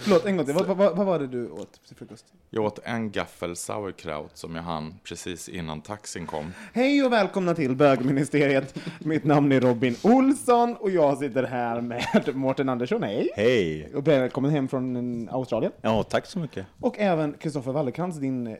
[0.00, 0.54] Förlåt, en gång till.
[0.54, 2.24] Vad, vad, vad var det du åt till frukost?
[2.50, 6.52] Jag åt en gaffel sauerkraut som jag hann precis innan taxin kom.
[6.72, 8.74] Hej och välkomna till bögministeriet.
[8.98, 13.02] Mitt namn är Robin Olsson och jag sitter här med Mårten Andersson.
[13.02, 13.28] Hej!
[13.36, 13.94] Hej!
[13.94, 15.72] Och välkommen hem från eh, Australien.
[15.80, 16.66] Ja, tack så mycket.
[16.80, 18.54] Och även Kristoffer Wallercrantz, din eh,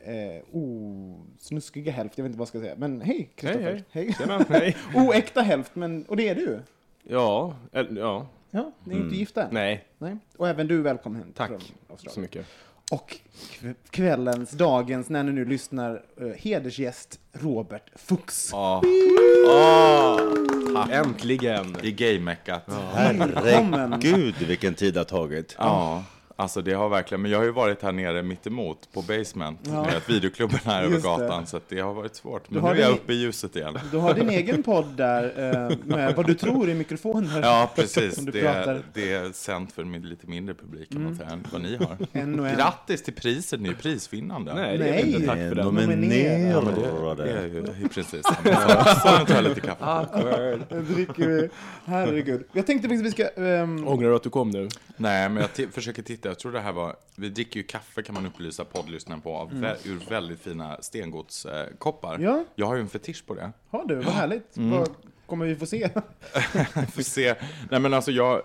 [0.51, 2.17] osnuskiga hälft.
[2.17, 2.75] Jag vet inte vad jag ska säga.
[2.77, 3.83] Men hej Kristoffer.
[3.91, 4.15] hej.
[4.17, 4.77] Tjena, hej.
[4.95, 6.59] Oäkta hälft, men, och det är du.
[7.03, 9.53] Ja, eller, ja, Ja, ni är inte gifta än.
[9.53, 10.17] nej, Nej.
[10.37, 11.51] Och även du är välkommen hem tack
[11.87, 12.45] från så mycket.
[12.91, 13.17] Och
[13.59, 18.49] kv- kvällens, dagens, när ni nu lyssnar, eh, hedersgäst Robert Fuchs.
[18.51, 18.81] Ja,
[20.91, 21.75] Äntligen!
[21.83, 22.63] i gaymeckat.
[22.67, 22.73] Ja.
[22.93, 25.55] Herregud vilken tid det har tagit.
[26.41, 29.67] Alltså det har verkligen, men jag har ju varit här nere mitt emot på basement
[29.71, 31.09] med ett videoklubben här över Just det.
[31.09, 32.49] gatan, så att det har varit svårt.
[32.49, 33.79] Men har nu är jag din- uppe i ljuset igen.
[33.91, 35.23] Du har din egen podd där
[35.71, 37.41] eh, med vad du tror i mikrofoner.
[37.51, 38.15] Ja, precis.
[38.15, 38.71] Det, pratar.
[38.71, 38.83] Mm.
[38.93, 41.97] det är sänt för en lite mindre publik kan man säga, än vad ni har.
[42.21, 42.55] En och en.
[42.55, 44.53] Grattis till priset, ni är prisvinnande.
[44.53, 45.13] Nej, det är Nej.
[45.13, 45.65] inte tack för den.
[45.65, 47.23] Nominerade.
[47.23, 48.21] Det är ju i precis.
[48.25, 50.57] Så nu tar jag lite kaffe.
[50.69, 51.49] Jag dricker vi.
[51.85, 52.43] Herregud.
[52.53, 53.41] Jag tänkte faktiskt vi ska...
[53.41, 54.67] ehm, Ångrar du att du kom nu?
[54.97, 56.30] Nej, men jag försöker titta.
[56.31, 56.95] Jag tror det här var...
[57.15, 62.15] Vi dricker ju kaffe kan man upplysa poddlyssnaren på, av vä- ur väldigt fina stengodskoppar.
[62.15, 62.27] Mm.
[62.27, 62.43] Ja.
[62.55, 63.51] Jag har ju en fetisch på det.
[63.69, 64.57] har du, vad härligt.
[64.57, 64.71] Mm.
[64.71, 64.89] Vad
[65.25, 65.89] kommer vi få se?
[66.93, 67.35] Får se.
[67.69, 68.41] Nej, men alltså jag...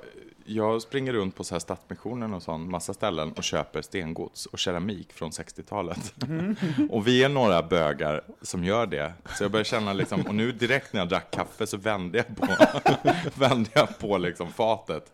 [0.49, 4.59] Jag springer runt på så här Stadsmissionen och sån massa ställen och köper stengods och
[4.59, 6.15] keramik från 60-talet.
[6.23, 6.57] Mm.
[6.91, 9.13] och vi är några bögar som gör det.
[9.39, 12.37] Så jag börjar känna liksom, och nu direkt när jag drack kaffe så vände jag
[12.37, 12.47] på,
[13.35, 15.13] vände jag på liksom fatet.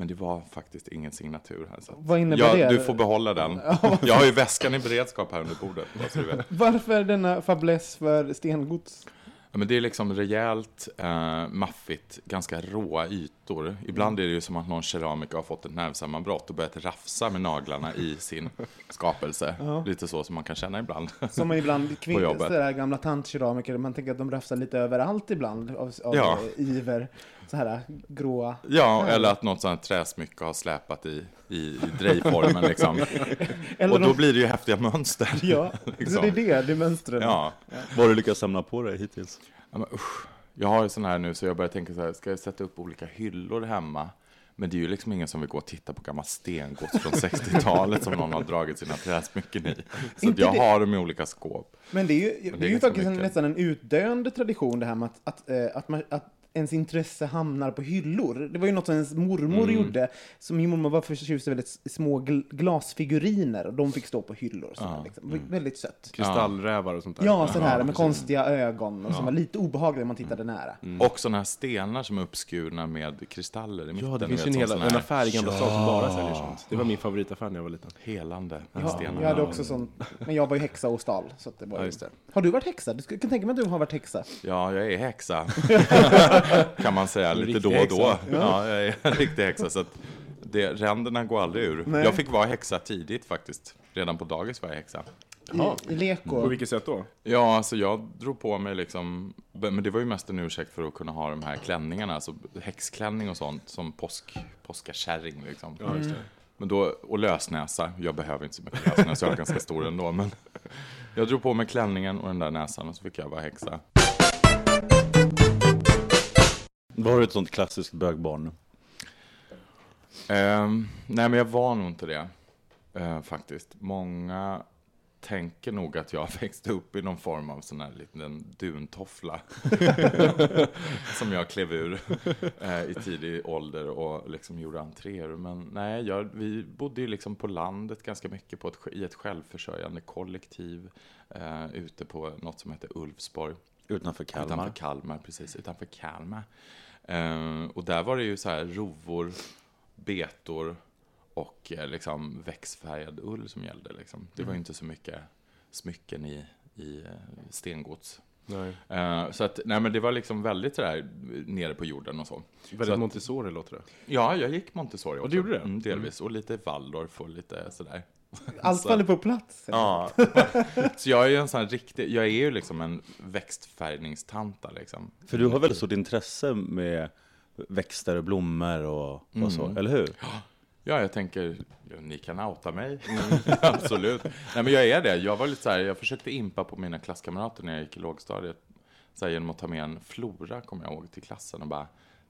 [0.00, 1.80] Men det var faktiskt ingen signatur här.
[1.80, 2.68] Så Vad innebär ja, det?
[2.76, 3.60] Du får behålla den.
[4.02, 5.86] Jag har ju väskan i beredskap här under bordet.
[6.14, 6.44] bara.
[6.48, 9.06] Varför denna fäbless för stengods?
[9.52, 13.76] Ja, men det är liksom rejält, eh, maffigt, ganska råa ytor.
[13.86, 17.30] Ibland är det ju som att någon keramiker har fått ett nervsammanbrott och börjat rafsa
[17.30, 18.50] med naglarna i sin
[18.88, 19.54] skapelse.
[19.86, 21.08] Lite så som man kan känna ibland.
[21.30, 25.92] Som man ibland kvinnor, gamla tantkeramiker, man tänker att de rafsar lite överallt ibland av,
[26.04, 26.38] av Ja.
[26.56, 27.08] eh, iver.
[27.50, 28.56] Så här gråa.
[28.68, 32.96] Ja, eller att något sånt här träsmycke har släpat i, i, i drejformen liksom.
[33.78, 35.28] Eller Och då de- blir det ju häftiga mönster.
[35.42, 36.06] Ja, liksom.
[36.16, 37.22] så det är det, det är mönstren.
[37.22, 37.52] Ja.
[37.96, 39.40] Vad har du lyckats samla på dig hittills?
[39.72, 40.26] Ja, men, usch.
[40.54, 42.64] Jag har ju sån här nu så jag börjar tänka så här, ska jag sätta
[42.64, 44.10] upp olika hyllor hemma?
[44.56, 47.12] Men det är ju liksom ingen som vill gå och titta på gamla stengods från
[47.12, 49.74] 60-talet som någon har dragit sina träsmycken i.
[49.74, 49.80] Så
[50.16, 51.76] att Inte jag det- har dem i olika skåp.
[51.90, 53.24] Men det är ju, det är ju ganska faktiskt en, mycket.
[53.26, 56.24] nästan en utdöende tradition det här med att, att, eh, att, man, att
[56.54, 58.48] ens intresse hamnar på hyllor.
[58.52, 59.74] Det var ju något som ens mormor Mm.
[59.74, 60.08] gjorde.
[60.38, 64.34] Som min mormor var förtjust i väldigt små gl glasfiguriner och de fick stå på
[64.34, 64.70] hyllor.
[64.74, 65.02] Så Ja.
[65.04, 65.40] liksom.
[65.48, 66.10] Väldigt sött.
[66.12, 67.26] Kristallrävar och sånt där.
[67.26, 67.96] Ja, sådär med precis.
[67.96, 70.76] konstiga ögon och som var lite obehagliga när man tittade nära.
[71.00, 74.10] Och såna här stenar som är uppskurna med kristaller i mitten.
[74.10, 76.66] Ja, det finns ju en, hela, här affär i Gamla stan som bara säljer sånt.
[76.68, 77.90] Det var min favoritaffär när jag var liten.
[78.02, 79.22] Helande Ja, stenar.
[79.22, 81.24] jag hade också sånt, men jag var ju häxa och stal.
[81.38, 82.08] Så att det var Ja, ju- just det.
[82.32, 82.94] Har du varit häxa?
[82.94, 84.24] Du kan tänka mig att du har varit häxa.
[84.42, 85.46] Ja, jag är häxa.
[86.76, 88.08] kan man säga, lite då och då.
[88.08, 88.18] häxa.
[88.32, 89.70] Ja, jag är en riktig häxa.
[89.70, 89.98] Så att
[90.42, 91.84] det, ränderna går aldrig ur.
[91.86, 92.04] Nej.
[92.04, 93.74] Jag fick vara häxa tidigt faktiskt.
[93.92, 95.02] Redan på dagis var jag häxa.
[95.52, 97.04] I, i lek På vilket sätt då?
[97.22, 100.88] Ja, alltså jag drog på mig liksom, men det var ju mest en ursäkt för
[100.88, 105.76] att kunna ha de här klänningarna, alltså häxklänning och sånt, som påsk, påskakärring liksom.
[105.80, 106.16] Ja, just det.
[106.56, 110.12] Men då, och lösnäsa, jag behöver inte så mycket lösnäsa, jag är ganska stor ändå,
[110.12, 110.30] men
[111.14, 113.80] jag drog på mig klänningen och den där näsan och så fick jag vara häxa.
[117.02, 118.50] Var du ett sånt klassiskt bögbarn?
[120.28, 122.28] Ehm, nej, men jag var nog inte det,
[122.94, 123.76] eh, faktiskt.
[123.78, 124.62] Många
[125.20, 129.40] tänker nog att jag växte upp i någon form av sån här liten duntoffla.
[131.18, 132.00] som jag klev ur
[132.60, 135.28] eh, i tidig ålder och liksom gjorde entréer.
[135.28, 139.14] Men nej, jag, vi bodde ju liksom på landet ganska mycket på ett, i ett
[139.14, 140.90] självförsörjande kollektiv.
[141.28, 143.54] Eh, ute på något som heter Ulfsborg.
[143.88, 144.54] Utanför Kalmar.
[144.54, 145.56] Utanför Kalmar, precis.
[145.56, 146.42] Utanför Kalmar.
[147.02, 149.32] Eh, och där var det ju så här rovor,
[149.94, 150.76] betor
[151.34, 153.92] och eh, liksom växtfärgad ull som gällde.
[153.92, 154.28] Liksom.
[154.34, 155.20] Det var ju inte så mycket
[155.70, 156.44] smycken i,
[156.74, 157.10] i eh,
[157.50, 158.20] stengods.
[158.46, 158.74] Nej.
[159.32, 161.08] Så att, nej men det var liksom väldigt sådär
[161.46, 162.42] nere på jorden och så.
[162.70, 163.82] Väldigt Så att- Montessori låter det.
[164.06, 165.28] Ja, jag gick Montessori också.
[165.28, 165.58] du gjorde det?
[165.58, 166.20] Mm, delvis.
[166.20, 168.02] Och lite Waldorf och lite sådär.
[168.62, 169.64] Allt faller på plats.
[169.66, 170.10] Ja.
[170.96, 175.10] så jag är ju en sån här riktig, jag är ju liksom en växtfärgningstanta liksom.
[175.26, 177.08] För du har väldigt stort intresse med
[177.68, 179.76] växter och blommor och, och så, Mm.
[179.76, 180.08] eller hur?
[180.84, 181.56] Ja, jag tänker,
[182.00, 182.98] ni kan outa mig.
[183.62, 184.24] Absolut.
[184.24, 185.16] Nej, men jag är det.
[185.16, 188.00] Jag var lite så här, jag försökte impa på mina klasskamrater när jag gick i
[188.00, 188.56] lågstadiet.
[189.14, 191.86] Så här, genom att ta med en flora, kommer jag ihåg, till klassen och bara,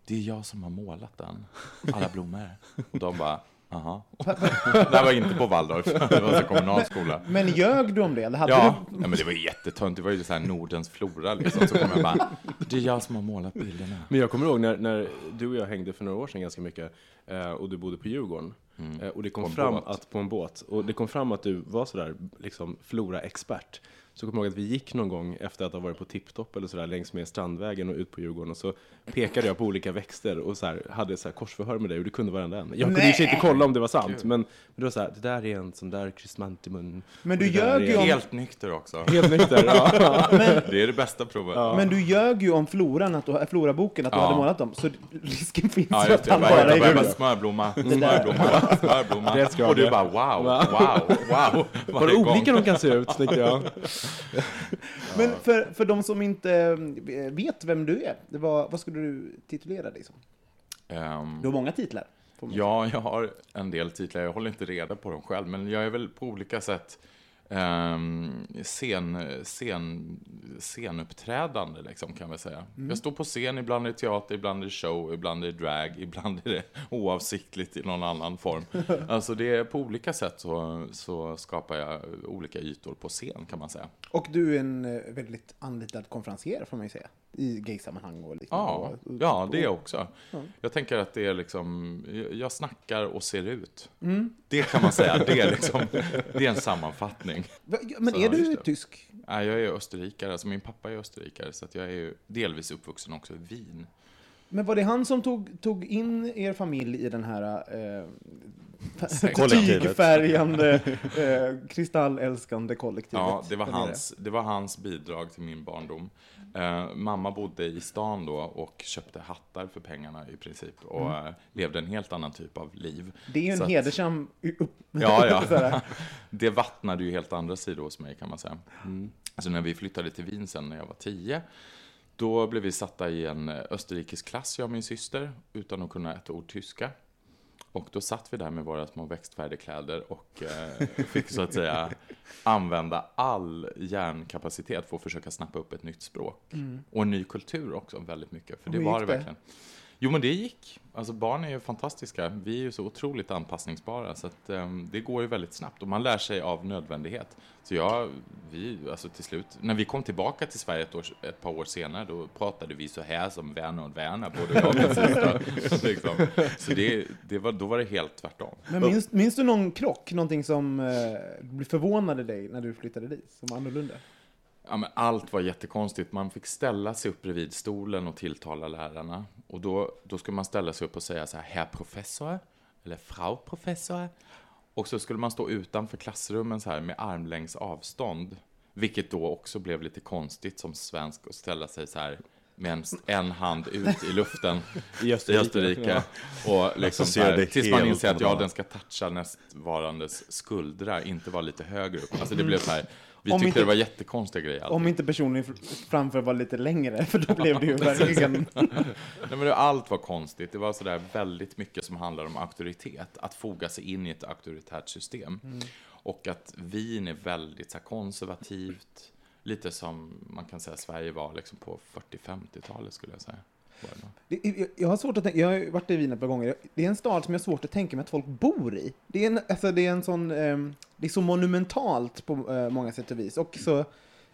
[0.06, 1.46] det är jag som har målat den.
[1.92, 2.50] Alla blommor.
[2.90, 4.04] Och de bara, aha.
[4.24, 7.20] det här var inte på Waldorf, det var en kommunal skola.
[7.28, 8.22] Men ljög du om det?
[8.22, 8.98] Eller hade Ja, du...
[8.98, 9.96] nej, men det var ju jättetunt.
[9.96, 11.68] Det var ju så här Nordens flora liksom.
[11.68, 12.28] Så kom jag bara,
[12.58, 13.96] det är jag som har målat bilderna.
[14.08, 15.08] Men jag kommer ihåg när, när
[15.38, 16.94] du och jag hängde för några år sedan ganska mycket
[17.26, 18.54] eh, och du bodde på Djurgården.
[19.02, 19.84] Eh, och det kom fram båt.
[19.86, 20.60] att, på en båt.
[20.60, 23.80] Och det kom fram att du var sådär liksom flora-expert.
[24.14, 26.56] Så kommer jag ihåg att vi gick någon gång efter att ha varit på Tipptopp
[26.56, 28.72] eller sådär längs med Strandvägen och ut på Djurgården och så
[29.14, 32.04] pekade jag på olika växter och så här, hade så här korsförhör med dig och
[32.04, 32.72] du kunde varenda en.
[32.76, 34.44] Jag kunde sig inte kolla om det var sant, men, men
[34.76, 37.02] det var så här, det där är en sån där krysantemum.
[37.22, 39.04] Men du det ljög ju om- Helt nykter också.
[39.08, 39.90] Helt nykter, ja.
[40.70, 41.76] Det är det bästa provet.
[41.76, 44.24] Men du ljög ju om floran, att du, äh, floraboken, att du Ja.
[44.24, 44.74] hade målat dem.
[44.74, 44.88] Så
[45.22, 46.32] risken finns Ja, ju att det.
[46.32, 49.34] han bara är bara smörblomma, smörblomma, smörblomma.
[49.34, 49.90] Det ska Och du det.
[49.90, 50.62] bara wow, wow,
[51.28, 51.66] wow.
[51.86, 52.28] Vad Varje gång.
[52.28, 53.62] olika de kan se ut, tänkte jag.
[55.18, 56.52] Men för, för de som inte
[57.08, 60.14] eh, vet vem du är, var, vad skulle du titulera dig som?
[60.88, 62.04] Ehm, Du har många titlar.
[62.52, 64.22] Ja, jag har en del titlar.
[64.22, 66.98] Jag håller inte reda på dem själv, men jag är väl på olika sätt
[67.50, 70.16] um, scen, scen,
[70.60, 72.64] scenuppträdande, liksom, kan man säga.
[72.88, 75.58] Jag står på scen, ibland är det teater, ibland är det show, ibland är det
[75.58, 78.64] drag, ibland är det oavsiktligt i någon annan form.
[79.08, 83.58] Alltså det är på olika sätt så, så skapar jag olika ytor på scen, kan
[83.58, 83.86] man säga.
[84.10, 87.08] Och du är en eh, väldigt anlitad konferencier, får man ju säga.
[87.32, 88.64] I gaysammanhang och liknande.
[88.72, 90.06] Ja, Och- och- ja, det också.
[90.60, 93.90] Jag tänker att det är liksom, jag snackar och ser ut.
[94.48, 95.80] Det kan man säga, det är liksom,
[96.32, 97.39] det är en sammanfattning.
[97.64, 99.10] Ja, Men är du tysk?
[99.28, 102.70] Nej, jag är österrikare, alltså min pappa är österrikare, så att jag är ju delvis
[102.70, 103.86] uppvuxen också i Wien.
[104.52, 107.42] Men var det han som tog, tog in er familj i den här
[108.00, 108.04] eh,
[109.50, 110.74] tygfärgande,
[111.18, 113.24] eh, kristallälskande kollektivet?
[113.26, 116.10] Ja, det var, hans, det var hans bidrag till min barndom.
[116.54, 121.32] Eh, mamma bodde i stan då och köpte hattar för pengarna i princip och eh,
[121.52, 123.12] levde en helt annan typ av liv.
[123.32, 124.72] Det är ju en att- hedersam upp...
[124.90, 125.80] Ja, ja.
[126.30, 128.58] Det vattnade ju helt andra sidor hos mig kan man säga.
[129.34, 131.42] Alltså när vi flyttade till Wien sen när jag var tio,
[132.20, 135.90] då blev vi satta i en eh, österrikisk klass, jag och min syster, utan att
[135.90, 136.90] kunna ett ord tyska.
[137.72, 141.90] Och då satt vi där med våra små växtfärgkläder och eh, fick så att säga
[142.42, 146.52] använda all hjärnkapacitet för att försöka snappa upp ett nytt språk.
[146.90, 149.06] Och en ny kultur också väldigt mycket, för det var det?
[149.06, 149.36] verkligen.
[150.02, 150.80] Jo men det gick.
[150.92, 152.28] Alltså barn är ju fantastiska.
[152.28, 155.88] Vi är ju så otroligt anpassningsbara så att ehm, det går ju väldigt snabbt och
[155.88, 157.36] man lär sig av nödvändighet.
[157.62, 158.08] Så jag,
[158.50, 161.64] vi, alltså till slut, när vi kom tillbaka till Sverige ett, år, ett par år
[161.64, 165.42] senare då pratade vi så här som vänner och vänner, både jag och min syster.
[165.88, 166.26] liksom.
[166.58, 168.54] Så det, det var, då var det helt tvärtom.
[168.68, 170.12] Men minns, minns du någon krock?
[170.12, 173.32] Någonting som eh, förvånade dig när du flyttade dit?
[173.40, 173.94] Som annorlunda?
[174.68, 176.12] Ja, allt var jättekonstigt.
[176.12, 179.24] Man fick ställa sig upp bredvid stolen och tilltala lärarna.
[179.46, 182.38] Och då, då skulle man ställa sig upp och säga så här, herr professor,
[182.84, 184.08] eller frau professor.
[184.74, 188.36] Och så skulle man stå utanför klassrummen så här med armlängds avstånd.
[188.74, 192.18] Vilket då också blev lite konstigt som svensk att ställa sig så här
[192.60, 194.60] med en, hand ut i luften
[195.02, 195.40] I i Österrike.
[195.40, 196.02] Österrike.
[196.46, 201.02] Och liksom så Associerar här, tills man inser att ja, den ska toucha nästvarandes skuldra,
[201.02, 202.20] inte vara lite högre upp.
[202.20, 202.84] Alltså det blev så här,
[203.22, 204.60] vi Om tyckte inte- det var jättekonstiga grejer.
[204.60, 204.76] alltid.
[204.76, 208.46] Om inte personen fr- framför var lite längre, för då blev det ju verkligen...
[209.30, 210.52] Nej, men allt var konstigt.
[210.52, 213.18] Det var sådär väldigt mycket som handlar om auktoritet.
[213.18, 215.40] Att foga sig in i ett auktoritärt system.
[216.02, 219.12] Och att Wien är väldigt så här, konservativt.
[219.42, 221.78] Lite som man kan säga Sverige var liksom på
[222.10, 223.38] 40-50-talet skulle jag säga.
[224.28, 226.54] Det jag, jag har svårt att tänka, jag har varit i Wien ett par gånger.
[226.74, 228.92] Det är en stad som jag har svårt att tänka mig att folk bor i.
[229.06, 232.70] Det är en, alltså det är en sån, ehm, det är så monumentalt på eh,
[232.70, 233.36] många sätt och vis.
[233.38, 233.78] Och så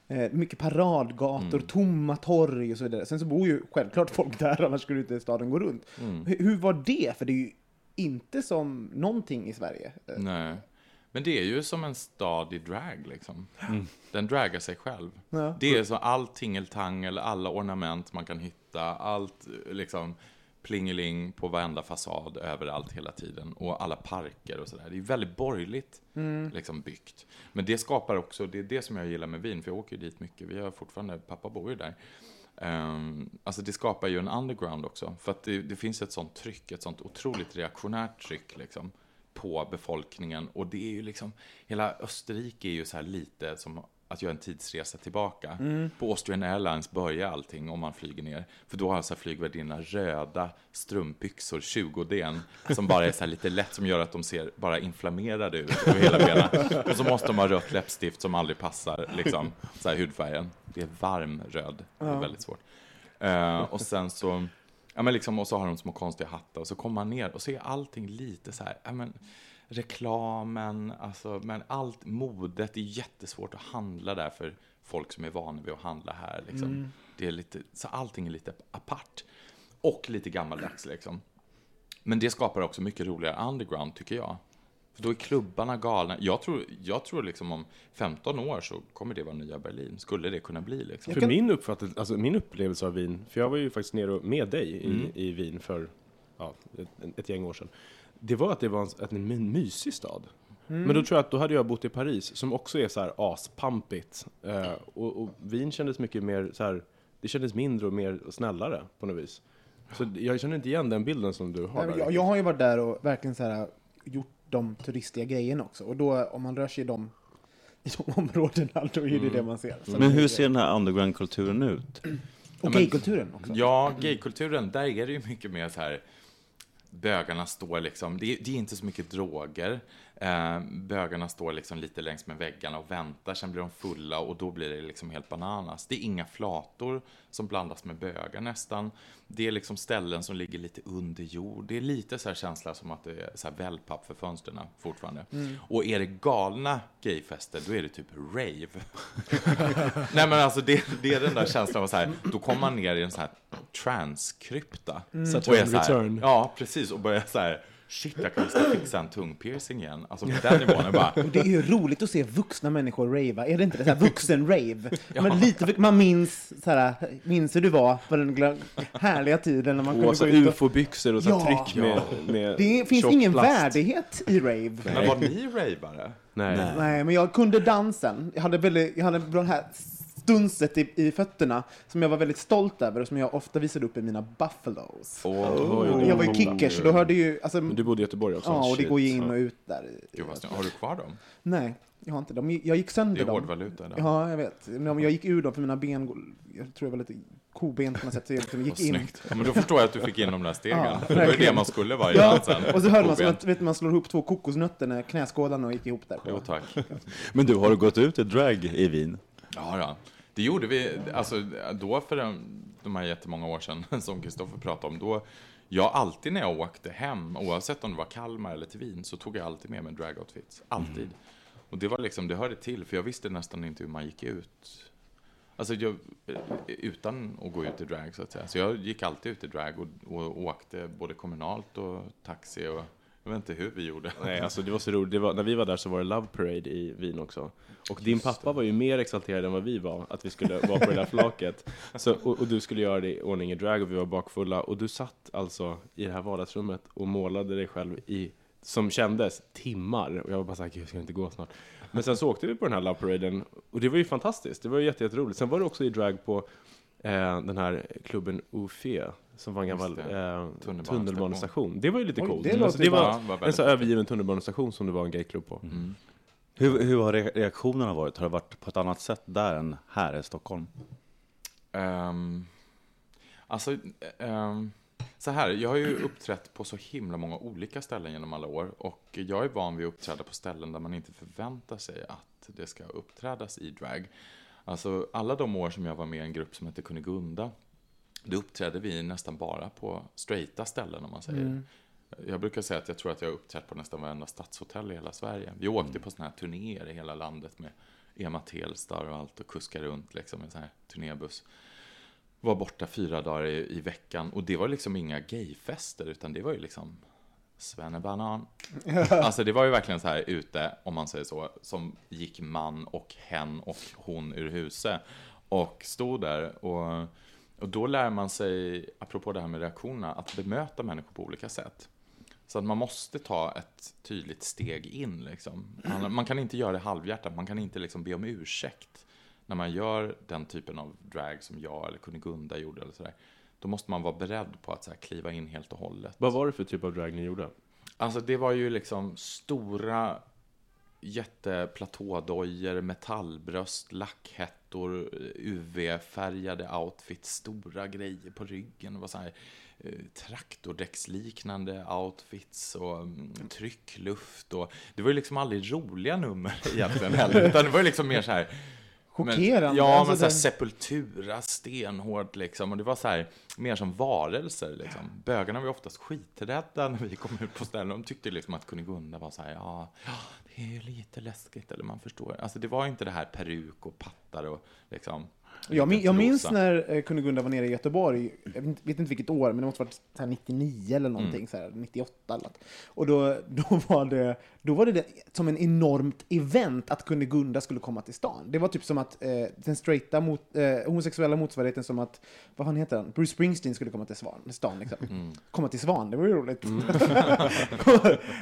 [0.08, 1.66] eh, mycket paradgator, Mm.
[1.66, 3.06] tomma torg och så vidare.
[3.06, 5.82] Sen så bor ju självklart folk där, annars skulle inte staden gå runt.
[6.00, 6.26] Mm.
[6.26, 7.18] Hur, hur var det?
[7.18, 7.50] För det är ju
[7.96, 9.92] inte som någonting i Sverige.
[10.16, 10.54] Nej.
[11.16, 13.46] Men det är ju som en stad i drag liksom.
[14.12, 15.10] Den dragar sig själv.
[15.30, 15.56] Ja.
[15.60, 20.14] Det är så all tingeltangel, alla ornament man kan hitta, allt liksom
[20.62, 24.86] plingeling på varenda fasad överallt hela tiden och alla parker och sådär.
[24.90, 26.00] Det är väldigt borgerligt
[26.52, 27.26] liksom byggt.
[27.52, 29.96] Men det skapar också, det är det som jag gillar med Wien, för jag åker
[29.96, 30.48] ju dit mycket.
[30.48, 31.94] Vi har fortfarande, pappa bor ju där.
[32.56, 36.34] Ehm, alltså det skapar ju en underground också, för att det, det finns ett sånt
[36.34, 38.92] tryck, ett sånt otroligt reaktionärt tryck liksom
[39.36, 41.32] på befolkningen och det är ju liksom,
[41.66, 45.58] hela Österrike är ju så här lite som att göra en tidsresa tillbaka.
[45.98, 48.44] På Austrian Airlines börjar allting om man flyger ner.
[48.68, 52.40] För då har så här flygvärdinnorna röda strumpbyxor, 20 den
[52.70, 55.86] som bara är så här lite lätt, som gör att de ser bara inflammerade ut
[55.86, 56.82] över hela benen.
[56.90, 60.50] Och så måste de ha rött läppstift som aldrig passar liksom, så här hudfärgen.
[60.64, 62.60] Det är varm röd, det är väldigt svårt.
[63.18, 64.46] Eh, och sen så,
[64.96, 67.34] ja men liksom, och så har de små konstiga hattar och så kommer man ner
[67.34, 69.12] och så är allting lite så här, ja men
[69.68, 75.62] reklamen, alltså, men allt modet är jättesvårt att handla där för folk som är vana
[75.62, 76.92] vid att handla här liksom.
[77.16, 79.24] Det är lite, så allting är lite apart.
[79.80, 81.20] Och lite gammaldags liksom.
[82.02, 84.36] Men det skapar också mycket roligare underground tycker jag.
[84.96, 86.16] För då är klubbarna galna.
[86.20, 89.94] Jag tror, jag tror liksom om 15 år så kommer det vara nya Berlin.
[89.98, 91.14] Skulle det kunna bli liksom.
[91.14, 94.24] För min, uppfattning, alltså min upplevelse av Wien, för jag var ju faktiskt nere och-
[94.24, 95.88] med dig i, i Wien för
[96.38, 97.68] ja, ett, ett gäng år sedan.
[98.20, 100.22] Det var att det var en, en my- mysig stad.
[100.66, 103.00] Men då tror jag att då hade jag bott i Paris, som också är så
[103.00, 104.26] här aspampigt.
[104.42, 106.84] Eh, och, och Wien kändes mycket mer så här,
[107.20, 109.42] det kändes mindre och mer och snällare på något vis.
[109.92, 112.42] Så jag känner inte igen den bilden som du har Nej, jag, jag har ju
[112.42, 113.68] varit där och verkligen så här,
[114.04, 114.26] gjort
[114.56, 115.84] de turistiga grejerna också.
[115.84, 117.10] Och då, om man rör sig i de,
[117.84, 119.76] i de områdena, då är det det man ser.
[119.84, 122.02] Så Men hur ser den här underground-kulturen ut?
[122.60, 123.52] Och gaykulturen också.
[123.54, 126.00] Ja, gaykulturen, där är det ju mycket mer så här
[126.90, 129.80] bögarna står liksom, det är, det är inte så mycket droger.
[130.20, 134.36] Eh, bögarna står liksom lite längs med väggarna och väntar, sen blir de fulla och
[134.36, 135.86] då blir det liksom helt bananas.
[135.86, 138.90] Det är inga flator som blandas med bögar nästan.
[139.28, 141.64] Det är liksom ställen som ligger lite under jord.
[141.64, 144.60] Det är lite så här känsla som att det är så här wellpapp för fönstren
[144.78, 145.26] fortfarande.
[145.68, 148.66] Och är det galna gayfester, då är det typ rave.
[150.14, 152.76] Nej men alltså det, det är den där känslan av så här, då kommer man
[152.76, 153.30] ner i en sån här
[153.82, 155.02] transkrypta.
[155.32, 156.18] Saturn Och är så här.
[156.22, 156.90] Ja, precis.
[156.90, 160.06] Och börjar så här, shit jag kanske ska fixa en tungpiercing igen.
[160.08, 163.46] Alltså på den nivån är bara, det är ju roligt att se vuxna människor rava,
[163.46, 163.84] är det inte det?
[163.84, 164.90] Så här, vuxen-rave.
[165.14, 168.56] Men lite, man minns, så här, minns hur det var på den
[168.92, 170.52] härliga tiden när man kunde gå ut och...
[170.52, 171.66] ufo-byxor och så här Ja.
[171.66, 172.00] tryck med,
[172.34, 173.48] med Det finns ingen plast.
[173.50, 174.70] värdighet i rave.
[174.84, 176.12] men var ni ravare?
[176.34, 176.58] Nej.
[176.78, 178.32] Nej, men jag kunde dansen.
[178.34, 179.64] Jag hade, väldigt, jag hade det här
[180.26, 183.86] stunset i, i fötterna som jag var väldigt stolt över och som jag ofta visade
[183.86, 185.20] upp i mina buffalos.
[185.24, 187.40] Oh, Jag var ju kickers, då hörde ju...
[187.42, 188.50] Alltså, Men du bodde i Göteborg också?
[188.50, 189.90] ja, och det går ju in och ut där.
[190.12, 191.12] Gud, har du kvar dem?
[191.42, 192.50] Nej, jag har inte dem.
[192.64, 193.34] Jag gick sönder Det är dem.
[193.34, 193.88] hårdvaluta.
[193.88, 193.94] Där.
[193.98, 194.68] Ja, jag vet.
[195.02, 197.14] Jag gick ur dem för mina ben, jag tror jag var lite
[197.52, 198.94] koben på något sätt, så jag liksom gick in.
[198.94, 199.22] Snyggt.
[199.30, 200.78] Ja, men då förstår jag att du fick in de där stegen.
[200.78, 202.74] Ja, det var ju det man skulle vara i Ja, dansen.
[202.74, 205.86] och så hörde man som att vet, man slår ihop två kokosnötter när knäskålarna gick
[205.86, 206.18] ihop där.
[206.28, 206.62] Jo, tack.
[207.32, 209.18] Men du, har du gått ut i drag i Wien?
[209.56, 209.96] Ja, ja.
[210.36, 211.40] Det gjorde vi, alltså
[211.74, 212.40] då för de,
[212.82, 215.26] de här jättemånga år sedan som Kristoffer pratade om, då,
[215.68, 219.16] jag alltid när jag åkte hem, oavsett om det var Kalmar eller till Wien, så
[219.16, 220.62] tog jag alltid med mig dragoutfits.
[220.68, 221.10] Alltid.
[221.70, 224.22] Och det var liksom, det hörde till, för jag visste nästan inte hur man gick
[224.22, 224.90] ut.
[225.56, 225.96] Alltså jag,
[226.66, 228.46] utan att gå ut i drag så att säga.
[228.46, 232.84] Så jag gick alltid ut i drag och, och åkte både kommunalt och taxi och
[233.26, 234.12] jag vet inte hur vi gjorde.
[234.24, 235.20] Nej, alltså det var så roligt.
[235.20, 237.50] Var, när vi var där så var det Love Parade i Wien också.
[237.90, 240.78] Och din pappa var ju mer exalterad än vad vi var, att vi skulle vara
[240.78, 241.70] på det där flaket.
[241.94, 244.60] Så, och, och du skulle göra det i ordning i drag och vi var bakfulla.
[244.60, 249.42] Och du satt alltså i det här vardagsrummet och målade dig själv i, som kändes,
[249.52, 250.18] timmar.
[250.18, 251.50] Och jag var bara såhär, gud, ska inte gå snart?
[251.90, 254.62] Men sen så åkte vi på den här Love Paraden och det var ju fantastiskt.
[254.62, 255.38] Det var ju jätte, jätteroligt.
[255.38, 256.48] Sen var det också i drag på
[256.98, 260.18] eh, den här klubben Ofe, som var en gammal det.
[260.18, 261.80] eh, Tunnelbanestation.
[261.80, 262.44] Det var ju lite Oj, coolt.
[262.44, 263.20] det alltså, det var.
[263.20, 265.60] Var en så övergiven tunnelbanestation som det var en gayklubb på.
[266.54, 268.16] Hur, hur har re- reaktionerna varit?
[268.16, 270.66] Har det varit på ett annat sätt där än här i Stockholm?
[271.72, 272.46] Um,
[273.46, 273.76] alltså,
[274.18, 274.72] ehm,
[275.18, 278.70] så här, jag har ju uppträtt på så himla många olika ställen genom alla år
[278.78, 282.46] och jag är van vid att uppträda på ställen där man inte förväntar sig att
[282.46, 284.08] det ska uppträdas i drag.
[284.68, 287.50] Alltså alla de år som jag var med i en grupp som hette Kunigunda
[288.24, 291.62] då uppträdde vi nästan bara på straighta ställen om man säger.
[292.26, 294.94] Jag brukar säga att jag tror att jag har uppträtt på nästan varenda stadshotell i
[294.94, 295.52] hela Sverige.
[295.58, 297.70] Vi åkte på sådana här turnéer i hela landet med
[298.16, 301.44] Ema Telstar och allt och kuskade runt liksom en sån här turnébuss.
[302.40, 306.42] Var borta fyra dagar i, i veckan och det var liksom inga gayfester utan det
[306.42, 306.96] var ju liksom
[307.58, 308.46] Svennebanan.
[309.10, 312.84] Alltså det var ju verkligen så här ute, om man säger så, som gick man
[312.84, 315.00] och hen och hon ur huset.
[315.48, 317.08] Och stod där och,
[317.58, 321.48] och då lär man sig, apropå det här med reaktionerna, att bemöta människor på olika
[321.48, 321.88] sätt.
[322.46, 325.64] Så att man måste ta ett tydligt steg in liksom.
[325.84, 329.06] Man, man kan inte göra det halvhjärtat, man kan inte liksom be om ursäkt
[329.46, 333.14] när man gör den typen av drag som jag eller Kunigunda gjorde eller sådär.
[333.58, 336.14] Då måste man vara beredd på att så här, kliva in helt och hållet.
[336.18, 337.50] Vad var det för typ av drag ni gjorde?
[337.96, 340.22] Alltså det var ju liksom stora
[341.00, 349.00] jätteplatådojor, metallbröst, lackhettor, UV-färgade outfits, stora grejer på ryggen.
[349.00, 349.32] Var så här
[349.78, 357.14] eh, traktordäcksliknande outfits och mm, tryckluft och det var ju liksom aldrig roliga nummer egentligen
[357.14, 358.48] heller, utan det var ju liksom mer så här
[359.16, 359.66] Chockerande.
[359.66, 362.70] Men, ja, Alltså, men så här, den- sepultura, stenhårt liksom.
[362.72, 365.00] Och det var så här, mer som varelser liksom.
[365.24, 367.88] Bögarna var oftast skiträdda när vi kom ut på ställen.
[367.88, 369.92] De tyckte liksom att Kunigunda var så här, ja,
[370.56, 372.36] det är ju lite läskigt, eller man förstår.
[372.40, 375.26] Alltså det var inte det här peruk och pattar och liksom.
[375.68, 379.30] Jag, min, jag minns när eh, Kunigunda var nere i Göteborg, jag vet inte, vilket
[379.30, 381.46] år, men det måste varit så här 99 eller någonting, Mm.
[381.46, 382.58] så här, 98 eller något.
[382.86, 387.60] Och då, då, var det, då var det, det som en enormt event att Kunigunda
[387.60, 388.42] skulle komma till stan.
[388.46, 392.20] Det var typ som att eh, den straighta mot, eh, homosexuella motsvarigheten som att,
[392.56, 394.78] vad fan heter han, Bruce Springsteen skulle komma till svan, stan.
[394.78, 394.98] Liksom.
[395.10, 395.32] Mm.
[395.50, 396.64] Komma till Svan, det var ju roligt.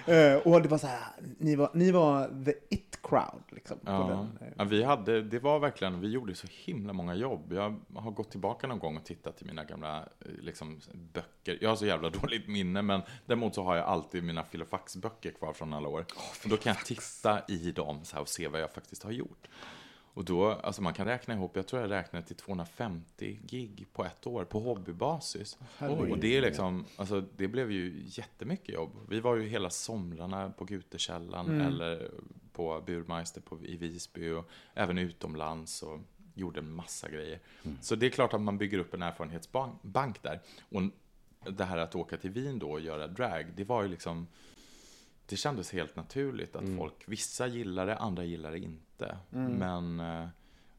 [0.06, 0.98] Eh, och det var så här,
[1.38, 3.42] ni var, ni var the it crowd.
[3.48, 3.92] Liksom, Ja.
[4.08, 7.52] den, eh, ja, vi hade, det var verkligen, vi gjorde så himla många jobb.
[7.52, 10.04] Jag har gått tillbaka någon gång och tittat i mina gamla eh,
[10.40, 10.80] liksom,
[11.12, 11.58] böcker.
[11.60, 15.52] Jag har så jävla dåligt minne, men däremot så har jag alltid mina filofaxböcker kvar
[15.52, 16.00] från alla år.
[16.44, 19.10] och då kan jag titta i dem så här, och se vad jag faktiskt har
[19.12, 19.48] gjort.
[20.14, 24.04] Och då, alltså man kan räkna ihop, jag tror jag räknade till 250 gig på
[24.04, 25.58] ett år på hobbybasis.
[25.78, 28.90] Och det är liksom, alltså det blev ju jättemycket jobb.
[29.08, 32.10] Vi var ju hela somrarna på Gutekällan eller
[32.52, 36.00] på Burmeister på, i Visby och även utomlands och
[36.34, 37.40] gjorde en massa grejer.
[37.80, 40.40] Så det är klart att man bygger upp en erfarenhetsbank bank där.
[40.68, 40.82] Och
[41.52, 44.26] det här att åka till Wien då och göra drag, det var ju liksom
[45.26, 48.83] det kändes helt naturligt att folk, vissa gillar det, andra gillar det inte.
[49.58, 50.28] Men, eh,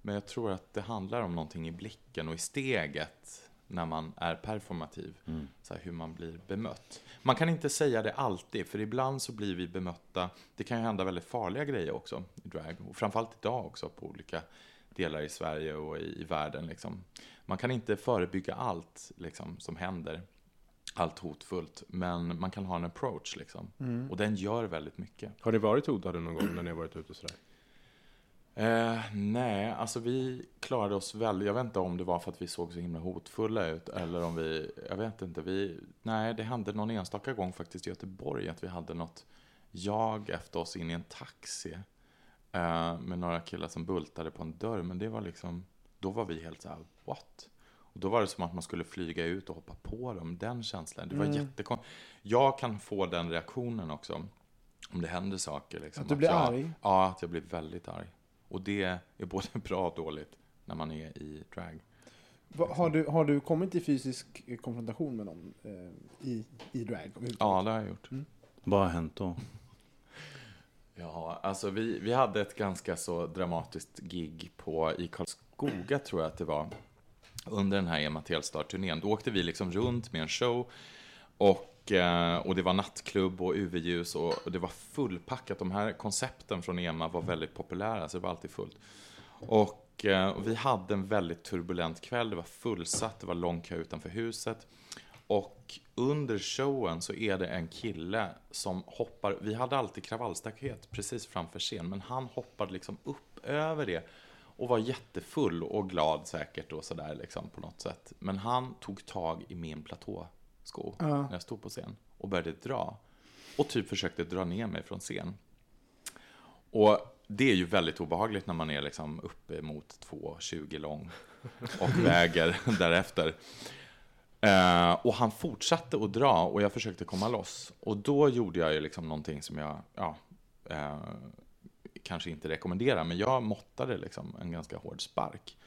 [0.01, 4.13] men jag tror att det handlar om någonting i blicken och i steget när man
[4.17, 5.17] är performativ.
[5.61, 7.01] Så här, hur man blir bemött.
[7.23, 10.29] Man kan inte säga det alltid, för ibland så blir vi bemötta.
[10.55, 12.75] Det kan ju hända väldigt farliga grejer också i drag.
[12.89, 14.41] Och framförallt idag också på olika
[14.89, 16.67] delar i Sverige och i, i världen.
[16.67, 17.03] Liksom.
[17.45, 20.21] Man kan inte förebygga allt liksom, som händer
[20.93, 23.71] allt hotfullt, men man kan ha en approach liksom.
[24.09, 25.31] Och den gör väldigt mycket.
[25.41, 27.35] Har ni varit hotade någon gång när ni har varit ute sådär?
[28.57, 31.41] Eh, nej, alltså vi klarade oss väl.
[31.45, 34.23] Jag vet inte om det var för att vi såg så himla hotfulla ut eller
[34.23, 35.41] om vi, jag vet inte.
[35.41, 39.25] Vi, nej, det hände någon enstaka gång faktiskt i Göteborg att vi hade något
[39.71, 41.77] jag efter oss in i en taxi
[42.51, 44.81] eh, med några killar som bultade på en dörr.
[44.81, 45.65] Men det var liksom,
[45.99, 47.49] då var vi helt så här, what?
[47.77, 50.63] Och då var det som att man skulle flyga ut och hoppa på dem, den
[50.63, 51.09] känslan.
[51.09, 51.37] Det var Mm.
[51.37, 51.89] jättekonstigt.
[52.21, 54.13] Jag kan få den reaktionen också,
[54.89, 55.79] om det händer saker.
[55.79, 56.71] Liksom, Att du blir jag, arg?
[56.81, 58.07] Ja, att jag blir väldigt arg.
[58.47, 60.31] Och det är både bra och dåligt
[60.65, 61.79] när man är i drag.
[62.47, 67.11] Va- Har du, har du kommit i fysisk konfrontation med någon eh, i, i drag?
[67.39, 68.09] Ja, det har jag gjort.
[68.63, 69.35] Vad har hänt då?
[70.97, 76.31] Ja, alltså vi, vi hade ett ganska så dramatiskt gig på, i Karlskoga tror jag
[76.31, 76.67] att det var,
[77.45, 78.99] under den här Ema Telstar-turnén.
[78.99, 80.67] Då åkte vi liksom runt med en show
[81.37, 85.59] och, Eh, och det var nattklubb och UV-ljus och, och det var fullpackat.
[85.59, 88.77] De här koncepten från Ema var väldigt populära, så det var alltid fullt.
[89.39, 93.61] Och eh, och vi hade en väldigt turbulent kväll, det var fullsatt, det var lång
[93.61, 94.67] kö utanför huset.
[95.27, 101.27] Och under showen så är det en kille som hoppar, vi hade alltid kravallstaket precis
[101.27, 104.07] framför scen, men han hoppade liksom upp över det
[104.57, 108.13] och var jättefull och glad säkert och sådär liksom på något sätt.
[108.19, 110.27] Men han tog tag i min platå
[110.65, 112.97] platåsko när jag stod på scen och började dra.
[113.57, 115.37] Och typ försökte dra ner mig från scen.
[116.71, 121.09] Och det är ju väldigt obehagligt när man är liksom uppe mot 2,20 lång
[121.79, 123.35] och väger därefter.
[124.41, 127.73] Eh, och han fortsatte att dra och jag försökte komma loss.
[127.79, 130.15] Och då gjorde jag ju liksom någonting som jag ja,
[130.69, 130.99] eh,
[132.03, 135.57] kanske inte rekommenderar, men jag måttade liksom en ganska hård spark.